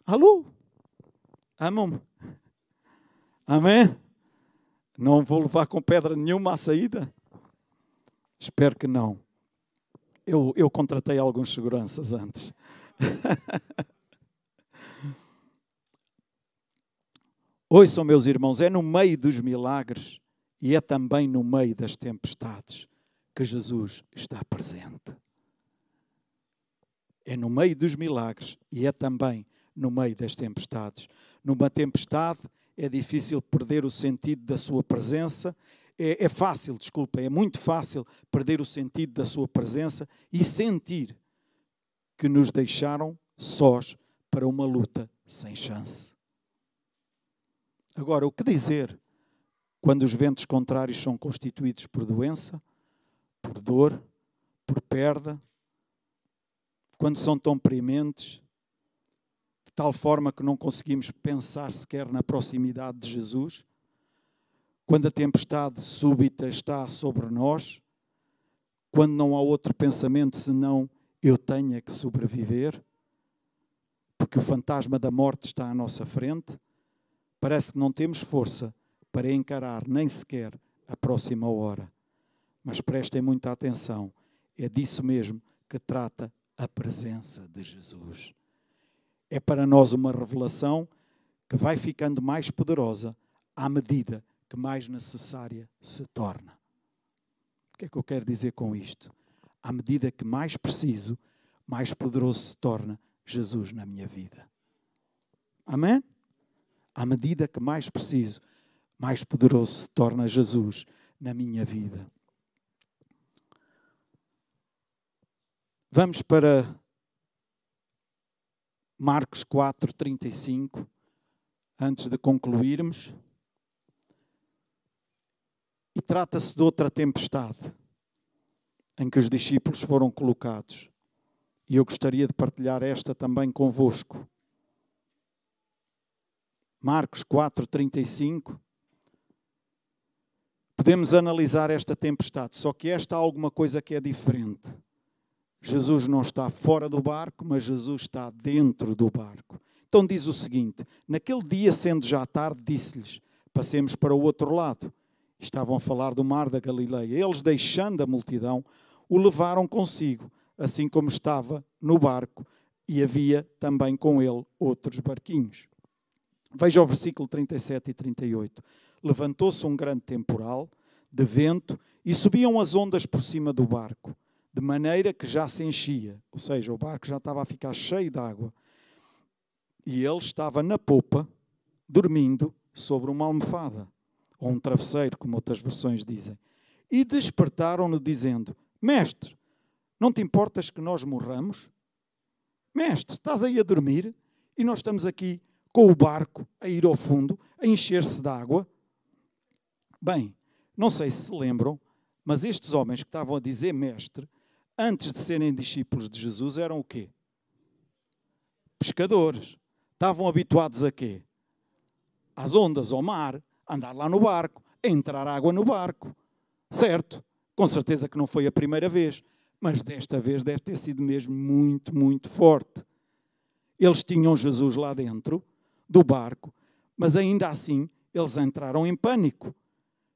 [0.05, 0.43] Alô?
[1.59, 2.01] Amam-me?
[3.45, 3.95] Amém?
[4.97, 7.13] Não vou levar com pedra nenhuma à saída?
[8.39, 9.19] Espero que não.
[10.25, 12.53] Eu, eu contratei alguns seguranças antes.
[17.71, 20.19] Ouçam, meus irmãos, é no meio dos milagres
[20.59, 22.87] e é também no meio das tempestades
[23.35, 25.15] que Jesus está presente.
[27.23, 31.07] É no meio dos milagres e é também no meio das tempestades.
[31.43, 32.39] Numa tempestade,
[32.75, 35.55] é difícil perder o sentido da sua presença.
[35.95, 41.15] É, é, fácil, desculpa, é muito fácil perder o sentido da sua presença e sentir
[42.17, 43.95] que nos deixaram sós
[44.31, 46.17] para uma luta sem chance.
[47.99, 48.97] Agora, o que dizer
[49.81, 52.61] quando os ventos contrários são constituídos por doença,
[53.41, 54.01] por dor,
[54.65, 55.41] por perda,
[56.97, 58.41] quando são tão prementes,
[59.75, 63.65] tal forma que não conseguimos pensar sequer na proximidade de Jesus,
[64.85, 67.81] quando a tempestade súbita está sobre nós,
[68.91, 70.89] quando não há outro pensamento senão
[71.21, 72.81] eu tenho que sobreviver,
[74.17, 76.57] porque o fantasma da morte está à nossa frente,
[77.39, 78.73] parece que não temos força
[79.11, 81.91] para encarar nem sequer a próxima hora.
[82.63, 84.11] Mas prestem muita atenção,
[84.57, 88.33] é disso mesmo que trata a presença de Jesus
[89.29, 90.87] é para nós uma revelação
[91.47, 93.15] que vai ficando mais poderosa
[93.55, 96.57] à medida que mais necessária se torna.
[97.73, 99.13] O que é que eu quero dizer com isto?
[99.61, 101.17] À medida que mais preciso,
[101.67, 104.49] mais poderoso se torna Jesus na minha vida.
[105.65, 106.03] Amém?
[106.99, 108.41] À medida que mais preciso,
[108.97, 110.85] mais poderoso se torna Jesus
[111.17, 112.11] na minha vida.
[115.89, 116.77] Vamos para
[118.97, 120.85] Marcos 4, 35,
[121.79, 123.13] antes de concluirmos.
[125.95, 127.73] E trata-se de outra tempestade
[128.97, 130.89] em que os discípulos foram colocados.
[131.69, 134.27] E eu gostaria de partilhar esta também convosco.
[136.81, 138.57] Marcos 4:35.
[140.77, 144.69] Podemos analisar esta tempestade, só que esta há alguma coisa que é diferente.
[145.61, 149.59] Jesus não está fora do barco, mas Jesus está dentro do barco.
[149.89, 153.19] Então diz o seguinte: Naquele dia, sendo já tarde, disse-lhes:
[153.53, 154.93] Passemos para o outro lado.
[155.37, 157.25] Estavam a falar do mar da Galileia.
[157.25, 158.63] Eles, deixando a multidão,
[159.07, 162.45] o levaram consigo, assim como estava no barco,
[162.87, 165.68] e havia também com ele outros barquinhos.
[166.53, 168.63] Veja o versículo 37 e 38.
[169.03, 170.69] Levantou-se um grande temporal
[171.11, 174.15] de vento e subiam as ondas por cima do barco,
[174.53, 178.09] de maneira que já se enchia, ou seja, o barco já estava a ficar cheio
[178.09, 178.53] de água.
[179.85, 181.27] E ele estava na popa,
[181.87, 183.87] dormindo sobre uma almofada
[184.39, 186.37] ou um travesseiro, como outras versões dizem.
[186.89, 189.37] E despertaram-no, dizendo: Mestre,
[189.99, 191.69] não te importas que nós morramos?
[192.73, 194.15] Mestre, estás aí a dormir
[194.57, 198.67] e nós estamos aqui com o barco a ir ao fundo, a encher-se de água.
[200.01, 200.35] Bem,
[200.75, 201.79] não sei se se lembram,
[202.23, 204.29] mas estes homens que estavam a dizer mestre,
[204.77, 207.09] antes de serem discípulos de Jesus, eram o quê?
[208.77, 209.57] Pescadores.
[209.93, 211.21] Estavam habituados a quê?
[212.33, 216.15] Às ondas, ao mar, andar lá no barco, a entrar água no barco.
[216.71, 217.21] Certo?
[217.53, 219.21] Com certeza que não foi a primeira vez,
[219.59, 222.85] mas desta vez deve ter sido mesmo muito, muito forte.
[223.77, 225.43] Eles tinham Jesus lá dentro
[225.89, 226.53] do barco,
[226.95, 229.55] mas ainda assim eles entraram em pânico.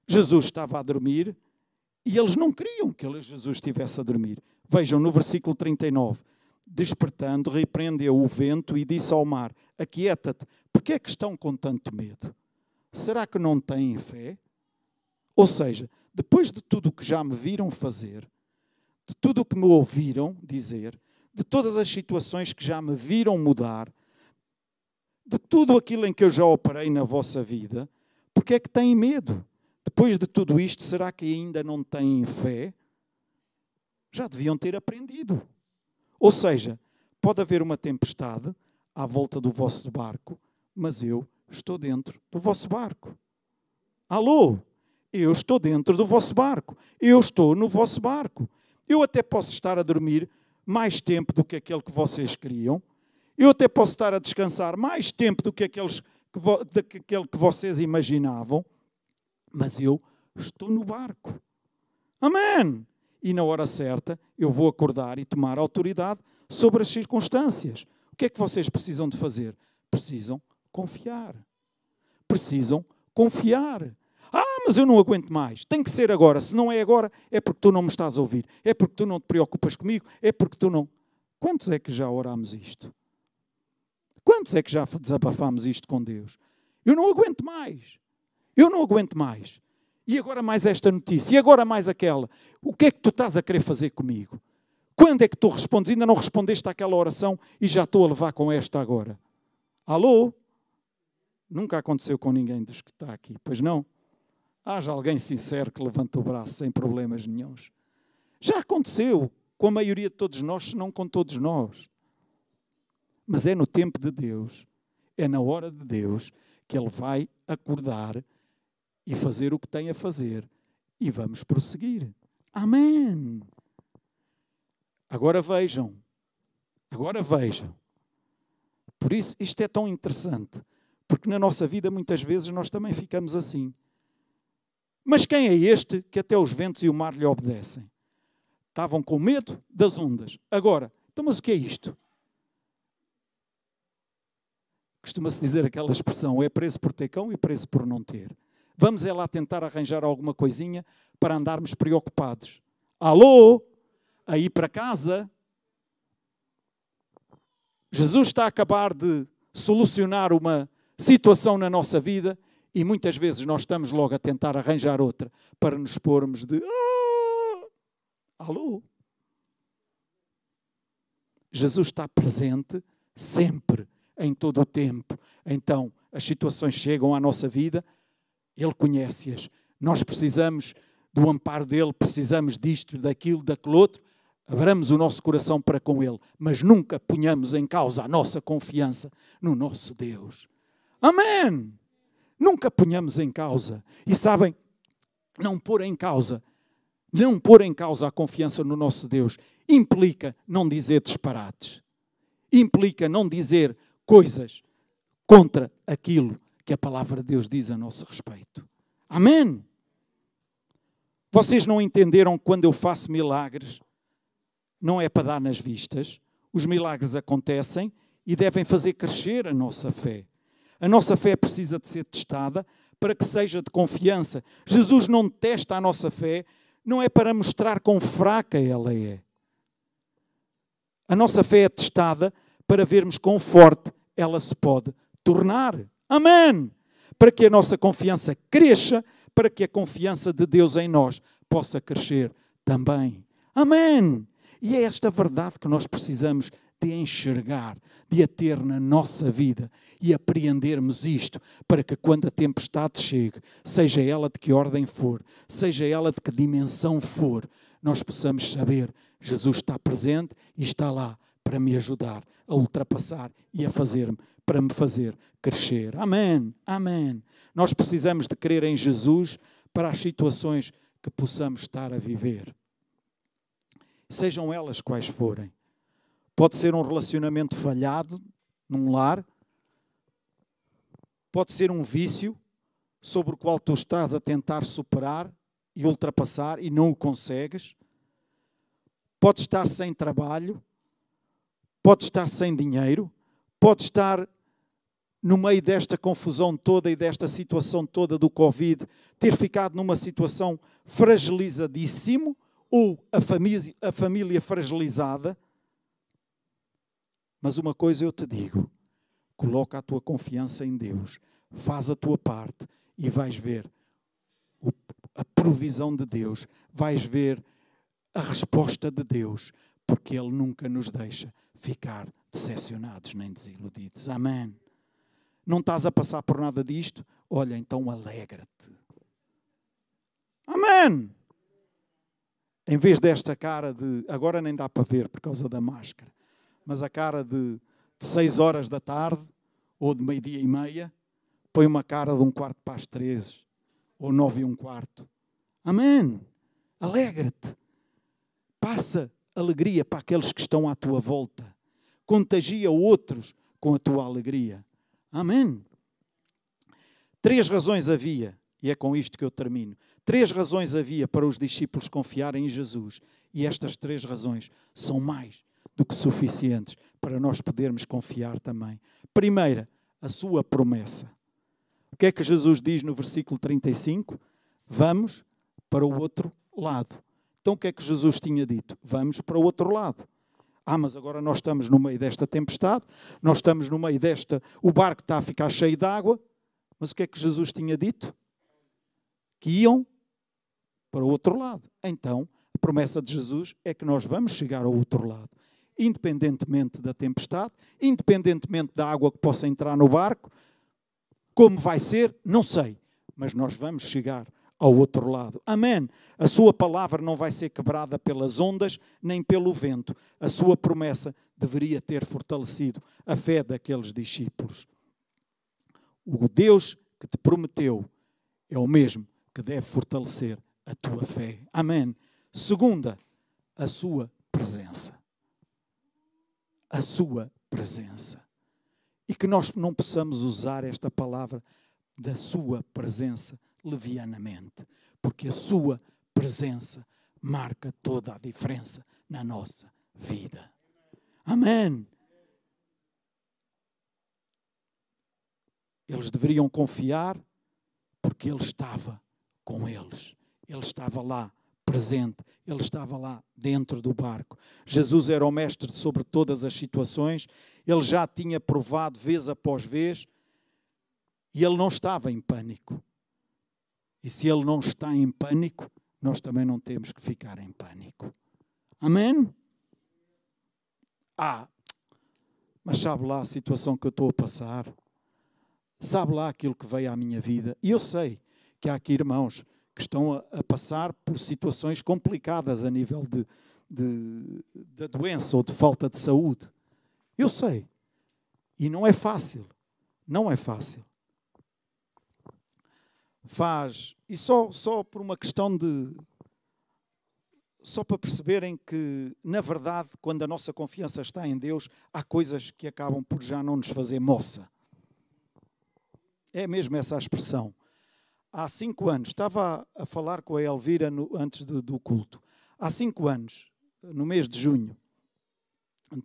[0.07, 1.35] Jesus estava a dormir
[2.05, 4.41] e eles não queriam que Jesus estivesse a dormir.
[4.69, 6.21] Vejam no versículo 39.
[6.65, 11.93] Despertando, repreendeu o vento e disse ao mar: Aquieta-te, porque é que estão com tanto
[11.93, 12.33] medo?
[12.93, 14.37] será que não têm fé?
[15.35, 18.29] Ou seja, depois de tudo o que já me viram fazer,
[19.07, 20.99] de tudo o que me ouviram dizer,
[21.33, 23.91] de todas as situações que já me viram mudar,
[25.25, 27.89] de tudo aquilo em que eu já operei na vossa vida,
[28.33, 29.45] porque é que têm medo?
[29.85, 32.73] Depois de tudo isto, será que ainda não têm fé?
[34.11, 35.41] Já deviam ter aprendido.
[36.19, 36.79] Ou seja,
[37.21, 38.53] pode haver uma tempestade
[38.95, 40.39] à volta do vosso barco,
[40.75, 43.17] mas eu estou dentro do vosso barco.
[44.09, 44.59] Alô?
[45.11, 46.75] Eu estou dentro do vosso barco.
[46.99, 48.49] Eu estou no vosso barco.
[48.87, 50.29] Eu até posso estar a dormir
[50.65, 52.81] mais tempo do que aquele que vocês queriam.
[53.37, 57.79] Eu até posso estar a descansar mais tempo do que, aqueles que, do que vocês
[57.79, 58.65] imaginavam.
[59.51, 60.01] Mas eu
[60.35, 61.39] estou no barco.
[62.19, 62.85] Amém!
[63.21, 66.19] E na hora certa eu vou acordar e tomar autoridade
[66.49, 67.85] sobre as circunstâncias.
[68.11, 69.55] O que é que vocês precisam de fazer?
[69.89, 70.41] Precisam
[70.71, 71.35] confiar.
[72.27, 73.95] Precisam confiar.
[74.31, 75.63] Ah, mas eu não aguento mais.
[75.63, 76.41] Tem que ser agora.
[76.41, 78.45] Se não é agora, é porque tu não me estás a ouvir.
[78.63, 80.05] É porque tu não te preocupas comigo.
[80.21, 80.89] É porque tu não.
[81.39, 82.93] Quantos é que já oramos isto?
[84.23, 86.37] Quantos é que já desabafamos isto com Deus?
[86.85, 87.99] Eu não aguento mais.
[88.55, 89.61] Eu não aguento mais.
[90.05, 91.35] E agora mais esta notícia.
[91.35, 92.29] E agora mais aquela.
[92.61, 94.41] O que é que tu estás a querer fazer comigo?
[94.95, 95.91] Quando é que tu respondes?
[95.91, 99.19] Ainda não respondeste àquela oração e já estou a levar com esta agora.
[99.85, 100.33] Alô?
[101.49, 103.85] Nunca aconteceu com ninguém dos que está aqui, pois não?
[104.65, 107.71] Haja alguém sincero que levanta o braço sem problemas nenhums.
[108.39, 111.89] Já aconteceu com a maioria de todos nós, se não com todos nós.
[113.25, 114.67] Mas é no tempo de Deus,
[115.17, 116.31] é na hora de Deus,
[116.67, 118.23] que Ele vai acordar
[119.05, 120.49] e fazer o que tem a fazer.
[120.99, 122.09] E vamos prosseguir.
[122.53, 123.41] Amém.
[125.09, 125.95] Agora vejam.
[126.89, 127.73] Agora vejam.
[128.99, 130.61] Por isso, isto é tão interessante.
[131.07, 133.73] Porque na nossa vida muitas vezes nós também ficamos assim.
[135.03, 137.89] Mas quem é este que até os ventos e o mar lhe obedecem?
[138.69, 140.39] Estavam com medo das ondas.
[140.49, 141.95] Agora, então, mas o que é isto?
[145.03, 148.35] Costuma-se dizer aquela expressão: é preso por ter cão e preso por não ter.
[148.75, 150.83] Vamos é lá tentar arranjar alguma coisinha
[151.19, 152.61] para andarmos preocupados.
[152.99, 153.61] Alô?
[154.25, 155.29] Aí para casa?
[157.91, 162.39] Jesus está a acabar de solucionar uma situação na nossa vida
[162.73, 166.63] e muitas vezes nós estamos logo a tentar arranjar outra para nos pormos de.
[166.63, 167.67] Ah!
[168.39, 168.81] Alô?
[171.51, 172.81] Jesus está presente
[173.15, 173.87] sempre,
[174.17, 175.17] em todo o tempo.
[175.45, 177.83] Então, as situações chegam à nossa vida,
[178.55, 179.49] Ele conhece-as.
[179.79, 180.73] Nós precisamos
[181.13, 184.01] do amparo dele, precisamos disto, daquilo, daquele outro.
[184.47, 189.11] Abramos o nosso coração para com Ele, mas nunca ponhamos em causa a nossa confiança
[189.41, 190.47] no nosso Deus.
[191.01, 191.73] Amém!
[192.39, 193.83] Nunca ponhamos em causa.
[194.05, 194.55] E sabem,
[195.37, 196.43] não pôr em causa,
[197.11, 199.37] não pôr em causa a confiança no nosso Deus
[199.67, 201.81] implica não dizer disparates.
[202.51, 204.63] Implica não dizer coisas
[205.25, 208.67] contra aquilo que a palavra de Deus diz a nosso respeito.
[209.09, 209.63] Amém.
[211.31, 213.81] Vocês não entenderam quando eu faço milagres?
[214.79, 216.19] Não é para dar nas vistas.
[216.51, 217.91] Os milagres acontecem
[218.25, 220.25] e devem fazer crescer a nossa fé.
[220.79, 222.65] A nossa fé precisa de ser testada
[222.99, 224.43] para que seja de confiança.
[224.65, 226.45] Jesus não testa a nossa fé,
[226.85, 229.19] não é para mostrar quão fraca ela é.
[231.07, 232.33] A nossa fé é testada
[232.67, 234.93] para vermos quão forte ela se pode
[235.23, 235.79] tornar.
[236.07, 236.71] Amém!
[237.17, 239.03] Para que a nossa confiança cresça,
[239.33, 242.31] para que a confiança de Deus em nós possa crescer
[242.65, 243.23] também.
[243.53, 244.27] Amém!
[244.61, 246.51] E é esta verdade que nós precisamos
[246.81, 247.77] de enxergar,
[248.09, 253.39] de a ter na nossa vida e apreendermos isto, para que quando a tempestade chegue,
[253.63, 257.47] seja ela de que ordem for, seja ela de que dimensão for,
[257.81, 263.65] nós possamos saber Jesus está presente e está lá para me ajudar a ultrapassar e
[263.65, 265.95] a fazer-me, para me fazer crescer.
[265.97, 267.23] Amém, amém.
[267.53, 269.37] Nós precisamos de crer em Jesus
[269.73, 270.71] para as situações
[271.01, 272.55] que possamos estar a viver.
[274.09, 275.51] Sejam elas quais forem.
[276.35, 278.21] Pode ser um relacionamento falhado
[278.67, 279.23] num lar,
[281.31, 282.37] pode ser um vício
[283.01, 285.31] sobre o qual tu estás a tentar superar
[285.75, 287.75] e ultrapassar e não o consegues
[289.23, 290.61] pode estar sem trabalho,
[291.83, 293.11] pode estar sem dinheiro,
[293.59, 294.27] pode estar
[295.21, 298.87] no meio desta confusão toda e desta situação toda do Covid,
[299.19, 302.35] ter ficado numa situação fragilizadíssimo
[302.71, 305.37] ou a família, a família fragilizada.
[307.41, 308.71] Mas uma coisa eu te digo:
[309.35, 311.19] coloca a tua confiança em Deus,
[311.51, 312.65] faz a tua parte
[312.97, 313.69] e vais ver
[315.15, 317.43] a provisão de Deus, vais ver
[318.13, 319.51] a resposta de Deus,
[319.85, 321.33] porque Ele nunca nos deixa
[321.63, 324.09] ficar decepcionados nem desiludidos.
[324.09, 324.53] Amém.
[325.45, 327.05] Não estás a passar por nada disto?
[327.29, 328.69] Olha, então alegra-te.
[330.45, 331.09] Amém.
[332.67, 334.05] Em vez desta cara de.
[334.09, 336.11] Agora nem dá para ver por causa da máscara,
[336.65, 337.59] mas a cara de,
[337.99, 339.25] de seis horas da tarde
[339.79, 340.91] ou de meio-dia e meia,
[341.51, 343.45] põe uma cara de um quarto para as três
[343.97, 345.07] ou nove e um quarto.
[345.63, 346.19] Amém.
[346.79, 347.55] Alegra-te.
[348.59, 351.52] Passa alegria para aqueles que estão à tua volta.
[352.13, 354.63] Contagia outros com a tua alegria.
[355.11, 355.65] Amém.
[357.23, 359.75] Três razões havia, e é com isto que eu termino.
[360.05, 363.01] Três razões havia para os discípulos confiarem em Jesus,
[363.33, 365.43] e estas três razões são mais
[365.75, 368.79] do que suficientes para nós podermos confiar também.
[369.11, 369.67] Primeira,
[369.99, 371.11] a sua promessa.
[371.91, 374.21] O que é que Jesus diz no versículo 35?
[374.67, 375.25] Vamos
[375.67, 377.03] para o outro lado.
[377.41, 378.77] Então o que é que Jesus tinha dito?
[378.83, 380.07] Vamos para o outro lado.
[380.65, 382.85] Ah, mas agora nós estamos no meio desta tempestade,
[383.21, 384.41] nós estamos no meio desta.
[384.61, 386.19] O barco está a ficar cheio de água.
[386.79, 388.13] Mas o que é que Jesus tinha dito?
[389.39, 389.87] Que iam
[390.91, 391.63] para o outro lado.
[391.81, 395.29] Então, a promessa de Jesus é que nós vamos chegar ao outro lado.
[395.79, 400.29] Independentemente da tempestade, independentemente da água que possa entrar no barco,
[401.33, 402.77] como vai ser, não sei.
[403.15, 404.27] Mas nós vamos chegar
[404.63, 405.41] ao outro lado.
[405.45, 405.89] Amém.
[406.17, 409.93] A sua palavra não vai ser quebrada pelas ondas nem pelo vento.
[410.21, 414.65] A sua promessa deveria ter fortalecido a fé daqueles discípulos.
[416.05, 417.83] O Deus que te prometeu
[418.49, 421.39] é o mesmo que deve fortalecer a tua fé.
[421.51, 421.93] Amém.
[422.31, 422.97] Segunda,
[423.57, 424.97] a sua presença.
[426.69, 428.23] A sua presença.
[429.09, 431.43] E que nós não possamos usar esta palavra
[431.97, 434.67] da sua presença levianamente,
[435.01, 435.81] porque a Sua
[436.13, 436.85] presença
[437.21, 440.51] marca toda a diferença na nossa vida.
[441.25, 441.87] Amém.
[445.87, 447.17] Eles deveriam confiar
[448.01, 449.01] porque Ele estava
[449.43, 450.15] com eles.
[450.47, 451.31] Ele estava lá
[451.65, 454.37] presente, ele estava lá dentro do barco.
[454.65, 457.27] Jesus era o mestre sobre todas as situações,
[457.65, 460.05] ele já tinha provado vez após vez
[461.33, 462.83] e ele não estava em pânico.
[464.03, 468.13] E se ele não está em pânico, nós também não temos que ficar em pânico.
[468.79, 469.33] Amém?
[471.17, 471.47] Ah,
[472.63, 474.67] mas sabe lá a situação que eu estou a passar?
[475.79, 477.57] Sabe lá aquilo que veio à minha vida?
[477.63, 478.19] E eu sei
[478.59, 479.45] que há aqui irmãos
[479.75, 483.25] que estão a, a passar por situações complicadas a nível de,
[483.69, 486.49] de, de doença ou de falta de saúde.
[487.17, 487.67] Eu sei.
[488.59, 489.47] E não é fácil.
[490.07, 490.85] Não é fácil.
[493.25, 493.95] Faz.
[494.07, 495.95] E só, só por uma questão de.
[497.63, 502.51] Só para perceberem que, na verdade, quando a nossa confiança está em Deus, há coisas
[502.51, 504.49] que acabam por já não nos fazer moça.
[506.33, 507.55] É mesmo essa a expressão
[508.33, 512.19] há cinco anos, estava a falar com a Elvira no, antes do, culto.
[512.57, 513.51] Há cinco anos,
[513.83, 514.75] no mês de junho,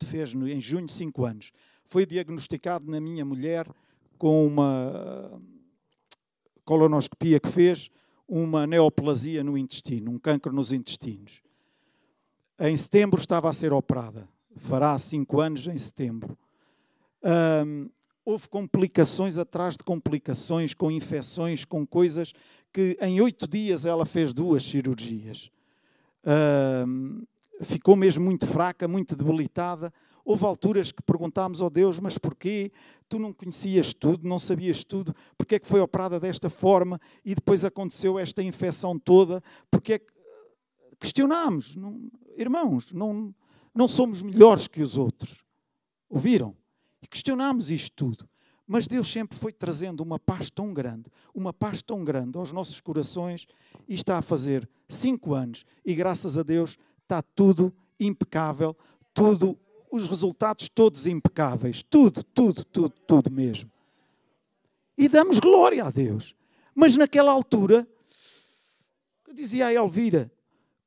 [0.04, 1.50] fez em junho cinco anos,
[1.84, 3.66] foi diagnosticado na minha mulher
[4.18, 5.40] com uma
[6.68, 7.88] colonoscopia que fez
[8.28, 11.40] uma neoplasia no intestino, um cancro nos intestinos.
[12.60, 14.28] Em setembro estava a ser operada.
[14.58, 16.36] Fará cinco anos em setembro.
[17.64, 17.88] Um,
[18.22, 22.34] houve complicações atrás de complicações, com infecções, com coisas
[22.70, 25.50] que em oito dias ela fez duas cirurgias.
[26.22, 27.26] Uh,
[27.62, 29.90] ficou mesmo muito fraca, muito debilitada.
[30.22, 32.70] Houve alturas que perguntámos ao oh Deus, mas porquê?
[33.08, 37.34] Tu não conhecias tudo, não sabias tudo, porquê é que foi operada desta forma e
[37.34, 39.42] depois aconteceu esta infecção toda?
[39.70, 40.12] Porque é que...
[41.00, 42.10] Questionámos, não...
[42.36, 43.34] irmãos, não,
[43.74, 45.44] não somos melhores que os outros.
[46.08, 46.56] Ouviram?
[47.00, 48.28] E questionámos isto tudo.
[48.66, 52.80] Mas Deus sempre foi trazendo uma paz tão grande, uma paz tão grande aos nossos
[52.82, 53.46] corações
[53.88, 58.76] e está a fazer cinco anos e graças a Deus está tudo impecável,
[59.14, 59.58] tudo,
[59.90, 63.70] os resultados todos impecáveis, tudo, tudo, tudo, tudo mesmo.
[64.96, 66.34] E damos glória a Deus.
[66.74, 67.86] Mas naquela altura,
[69.26, 70.30] eu dizia a Elvira,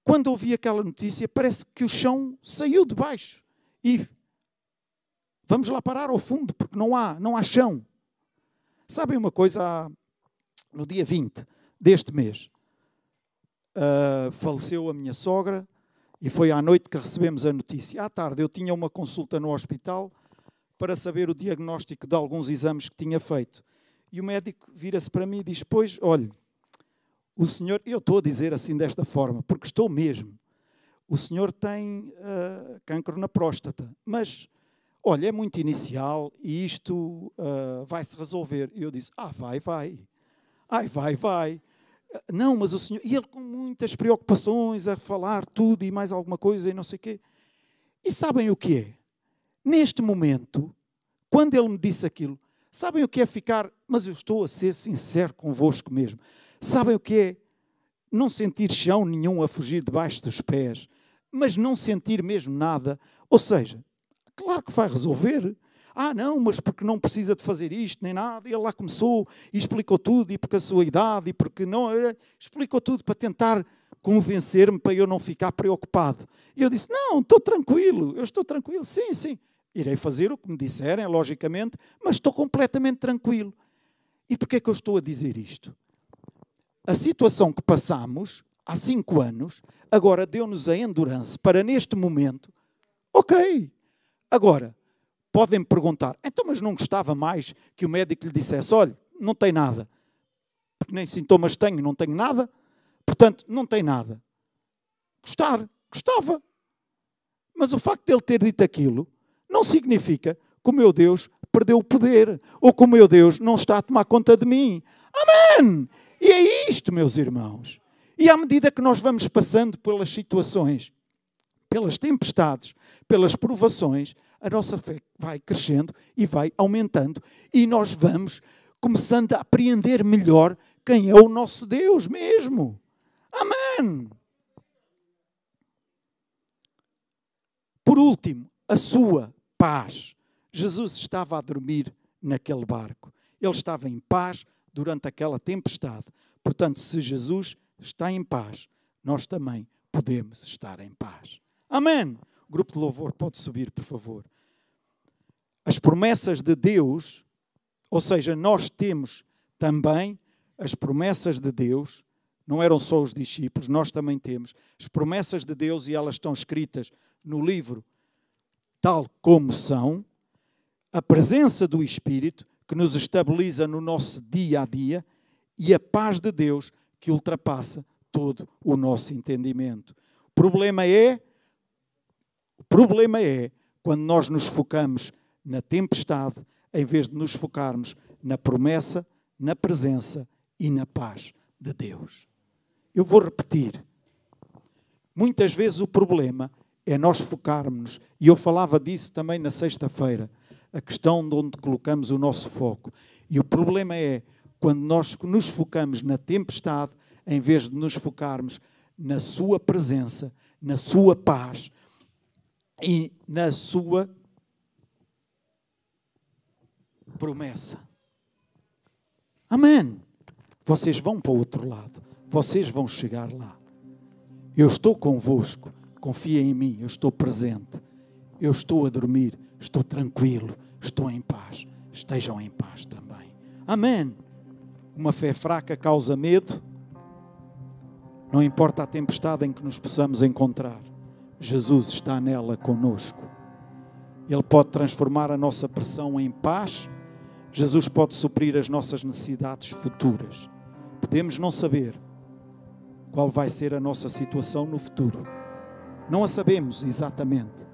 [0.04, 3.42] quando ouvi aquela notícia, parece que o chão saiu de baixo
[3.84, 4.08] e
[5.52, 7.86] Vamos lá parar ao fundo, porque não há, não há chão.
[8.88, 9.92] Sabem uma coisa?
[10.72, 11.46] No dia 20
[11.78, 12.50] deste mês,
[13.76, 15.68] uh, faleceu a minha sogra
[16.22, 18.04] e foi à noite que recebemos a notícia.
[18.04, 20.12] À tarde eu tinha uma consulta no hospital
[20.78, 23.64] para saber o diagnóstico de alguns exames que tinha feito.
[24.12, 26.32] E o médico vira-se para mim e diz: Pois, olhe,
[27.36, 30.38] o senhor, eu estou a dizer assim desta forma, porque estou mesmo.
[31.08, 34.48] O senhor tem uh, cancro na próstata, mas
[35.04, 38.72] olha, é muito inicial e isto uh, vai se resolver.
[38.74, 40.00] E eu disse, ah, vai, vai.
[40.70, 41.62] Ai, vai, vai.
[42.32, 43.02] Não, mas o senhor.
[43.04, 46.98] E ele com muitas preocupações a falar tudo e mais alguma coisa e não sei
[46.98, 47.20] o quê.
[48.04, 48.94] E sabem o que é?
[49.64, 50.74] Neste momento,
[51.30, 52.40] quando ele me disse aquilo,
[52.72, 53.72] sabem o que é ficar.
[53.88, 56.20] Mas eu estou a ser sincero convosco mesmo.
[56.60, 57.38] Sabem o que é?
[58.12, 60.90] Não sentir chão nenhum a fugir debaixo dos pés,
[61.32, 63.00] mas não sentir mesmo nada.
[63.30, 63.82] Ou seja,
[64.36, 65.56] Claro que vai resolver.
[65.96, 68.48] Ah, não, mas porque não precisa de fazer isto nem nada.
[68.48, 71.92] Ele lá começou e explicou tudo, e porque a sua idade, e porque não.
[71.92, 73.66] Eh, explicou tudo para tentar
[74.02, 76.28] convencer-me para eu não ficar preocupado.
[76.56, 79.38] E eu disse: Não, estou tranquilo, eu estou tranquilo, sim, sim.
[79.74, 83.54] Irei fazer o que me disserem, logicamente, mas estou completamente tranquilo.
[84.30, 85.76] E porquê é que eu estou a dizer isto?
[86.86, 92.52] A situação que passamos há cinco anos, agora deu-nos a endurance para neste momento,
[93.14, 93.72] ok,
[94.32, 94.74] Agora,
[95.32, 99.52] podem perguntar, então, mas não gostava mais que o médico lhe dissesse: olha, não tem
[99.52, 99.88] nada,
[100.78, 102.50] porque nem sintomas tenho, não tenho nada,
[103.06, 104.22] portanto, não tem nada.
[105.24, 106.42] Gostar, gostava.
[107.56, 109.08] Mas o facto de ele ter dito aquilo
[109.50, 113.56] não significa que o meu Deus perdeu o poder ou que o meu Deus não
[113.56, 114.82] está a tomar conta de mim.
[115.14, 115.88] Amém!
[116.20, 117.80] E é isto, meus irmãos.
[118.18, 120.92] E à medida que nós vamos passando pelas situações,
[121.70, 122.74] pelas tempestades,
[123.08, 127.22] pelas provações, a nossa fé vai crescendo e vai aumentando
[127.54, 128.42] e nós vamos
[128.82, 132.80] começando a apreender melhor quem é o nosso Deus mesmo.
[133.32, 134.10] Amém.
[137.86, 140.16] Por último, a sua paz.
[140.52, 143.14] Jesus estava a dormir naquele barco.
[143.40, 146.06] Ele estava em paz durante aquela tempestade.
[146.44, 148.68] Portanto, se Jesus está em paz,
[149.04, 151.40] nós também podemos estar em paz.
[151.70, 152.18] Amém
[152.52, 154.26] grupo de louvor pode subir, por favor.
[155.64, 157.24] As promessas de Deus,
[157.90, 159.24] ou seja, nós temos
[159.58, 160.20] também
[160.58, 162.04] as promessas de Deus
[162.46, 166.34] não eram só os discípulos, nós também temos as promessas de Deus e elas estão
[166.34, 166.92] escritas
[167.24, 167.84] no livro
[168.82, 170.04] tal como são,
[170.92, 175.06] a presença do Espírito que nos estabiliza no nosso dia a dia
[175.58, 179.96] e a paz de Deus que ultrapassa todo o nosso entendimento.
[180.28, 181.22] O problema é
[182.58, 183.52] o problema é
[183.84, 185.14] quando nós nos focamos
[185.44, 186.36] na tempestade
[186.74, 189.06] em vez de nos focarmos na promessa,
[189.40, 190.28] na presença
[190.60, 192.28] e na paz de Deus.
[192.94, 193.84] Eu vou repetir.
[195.16, 196.52] Muitas vezes o problema
[196.86, 200.30] é nós focarmos, e eu falava disso também na sexta-feira,
[200.74, 202.92] a questão de onde colocamos o nosso foco.
[203.30, 204.24] E o problema é
[204.60, 206.92] quando nós nos focamos na tempestade,
[207.26, 208.60] em vez de nos focarmos
[208.98, 211.72] na Sua presença, na Sua paz
[212.82, 214.10] e na Sua
[217.22, 217.78] promessa.
[219.48, 220.02] Amém.
[220.66, 223.56] Vocês vão para o outro lado, vocês vão chegar lá.
[224.58, 227.80] Eu estou convosco confia em mim, eu estou presente,
[228.42, 231.68] eu estou a dormir, estou tranquilo, estou em paz.
[231.94, 233.32] Estejam em paz também.
[233.68, 234.16] Amém.
[234.98, 236.62] Uma fé fraca causa medo.
[238.34, 240.82] Não importa a tempestade em que nos possamos encontrar,
[241.40, 243.30] Jesus está nela conosco.
[244.28, 246.90] Ele pode transformar a nossa pressão em paz.
[247.52, 250.50] Jesus pode suprir as nossas necessidades futuras.
[251.00, 252.00] Podemos não saber
[253.12, 255.26] qual vai ser a nossa situação no futuro
[256.12, 257.66] não a sabemos exatamente.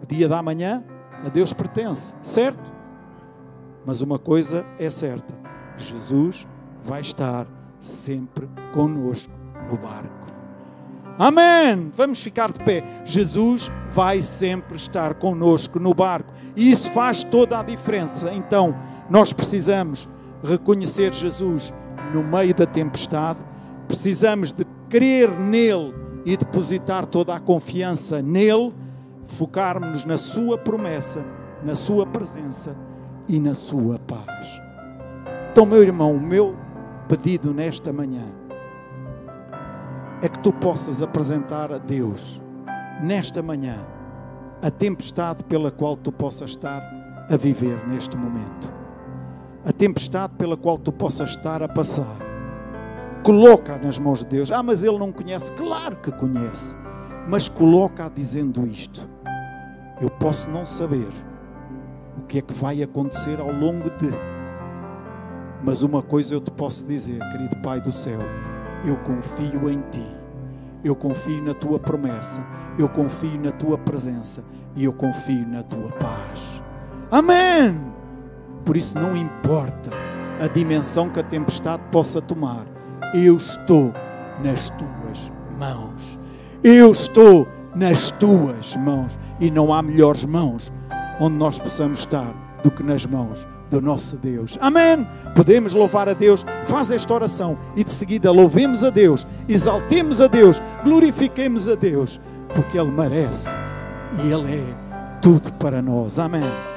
[0.00, 0.84] O dia da manhã
[1.24, 2.72] a Deus pertence, certo?
[3.84, 5.34] Mas uma coisa é certa:
[5.76, 6.46] Jesus
[6.80, 7.48] vai estar
[7.80, 9.34] sempre conosco
[9.68, 10.21] no barco.
[11.18, 11.90] Amém!
[11.94, 12.82] Vamos ficar de pé.
[13.04, 16.32] Jesus vai sempre estar conosco no barco.
[16.56, 18.32] E isso faz toda a diferença.
[18.32, 18.74] Então,
[19.10, 20.08] nós precisamos
[20.42, 21.72] reconhecer Jesus
[22.12, 23.38] no meio da tempestade,
[23.86, 25.94] precisamos de crer nele
[26.24, 28.72] e depositar toda a confiança nele,
[29.24, 31.24] focarmos-nos na Sua promessa,
[31.62, 32.76] na Sua presença
[33.28, 34.60] e na Sua paz.
[35.50, 36.56] Então, meu irmão, o meu
[37.08, 38.24] pedido nesta manhã
[40.22, 42.40] é que tu possas apresentar a Deus,
[43.02, 43.84] nesta manhã,
[44.62, 46.80] a tempestade pela qual tu possas estar
[47.28, 48.72] a viver neste momento.
[49.64, 52.16] A tempestade pela qual tu possas estar a passar
[53.22, 54.50] coloca nas mãos de Deus.
[54.50, 55.52] Ah, mas ele não conhece.
[55.52, 56.76] Claro que conhece.
[57.28, 59.08] Mas coloca dizendo isto.
[60.00, 61.08] Eu posso não saber
[62.18, 64.10] o que é que vai acontecer ao longo de.
[65.62, 68.18] Mas uma coisa eu te posso dizer, querido Pai do céu,
[68.84, 70.06] eu confio em Ti,
[70.84, 72.44] eu confio na Tua promessa,
[72.78, 76.62] eu confio na Tua presença e eu confio na Tua paz.
[77.10, 77.80] Amém!
[78.64, 79.90] Por isso não importa
[80.40, 82.64] a dimensão que a tempestade possa tomar,
[83.14, 83.92] eu estou
[84.42, 86.18] nas tuas mãos.
[86.64, 89.18] Eu estou nas tuas mãos.
[89.40, 90.72] E não há melhores mãos
[91.20, 94.58] onde nós possamos estar do que nas mãos do nosso Deus.
[94.60, 95.06] Amém.
[95.34, 96.44] Podemos louvar a Deus.
[96.64, 102.20] Faz esta oração e de seguida louvemos a Deus, exaltemos a Deus, glorifiquemos a Deus,
[102.54, 103.48] porque Ele merece
[104.22, 104.74] e Ele é
[105.20, 106.18] tudo para nós.
[106.18, 106.71] Amém.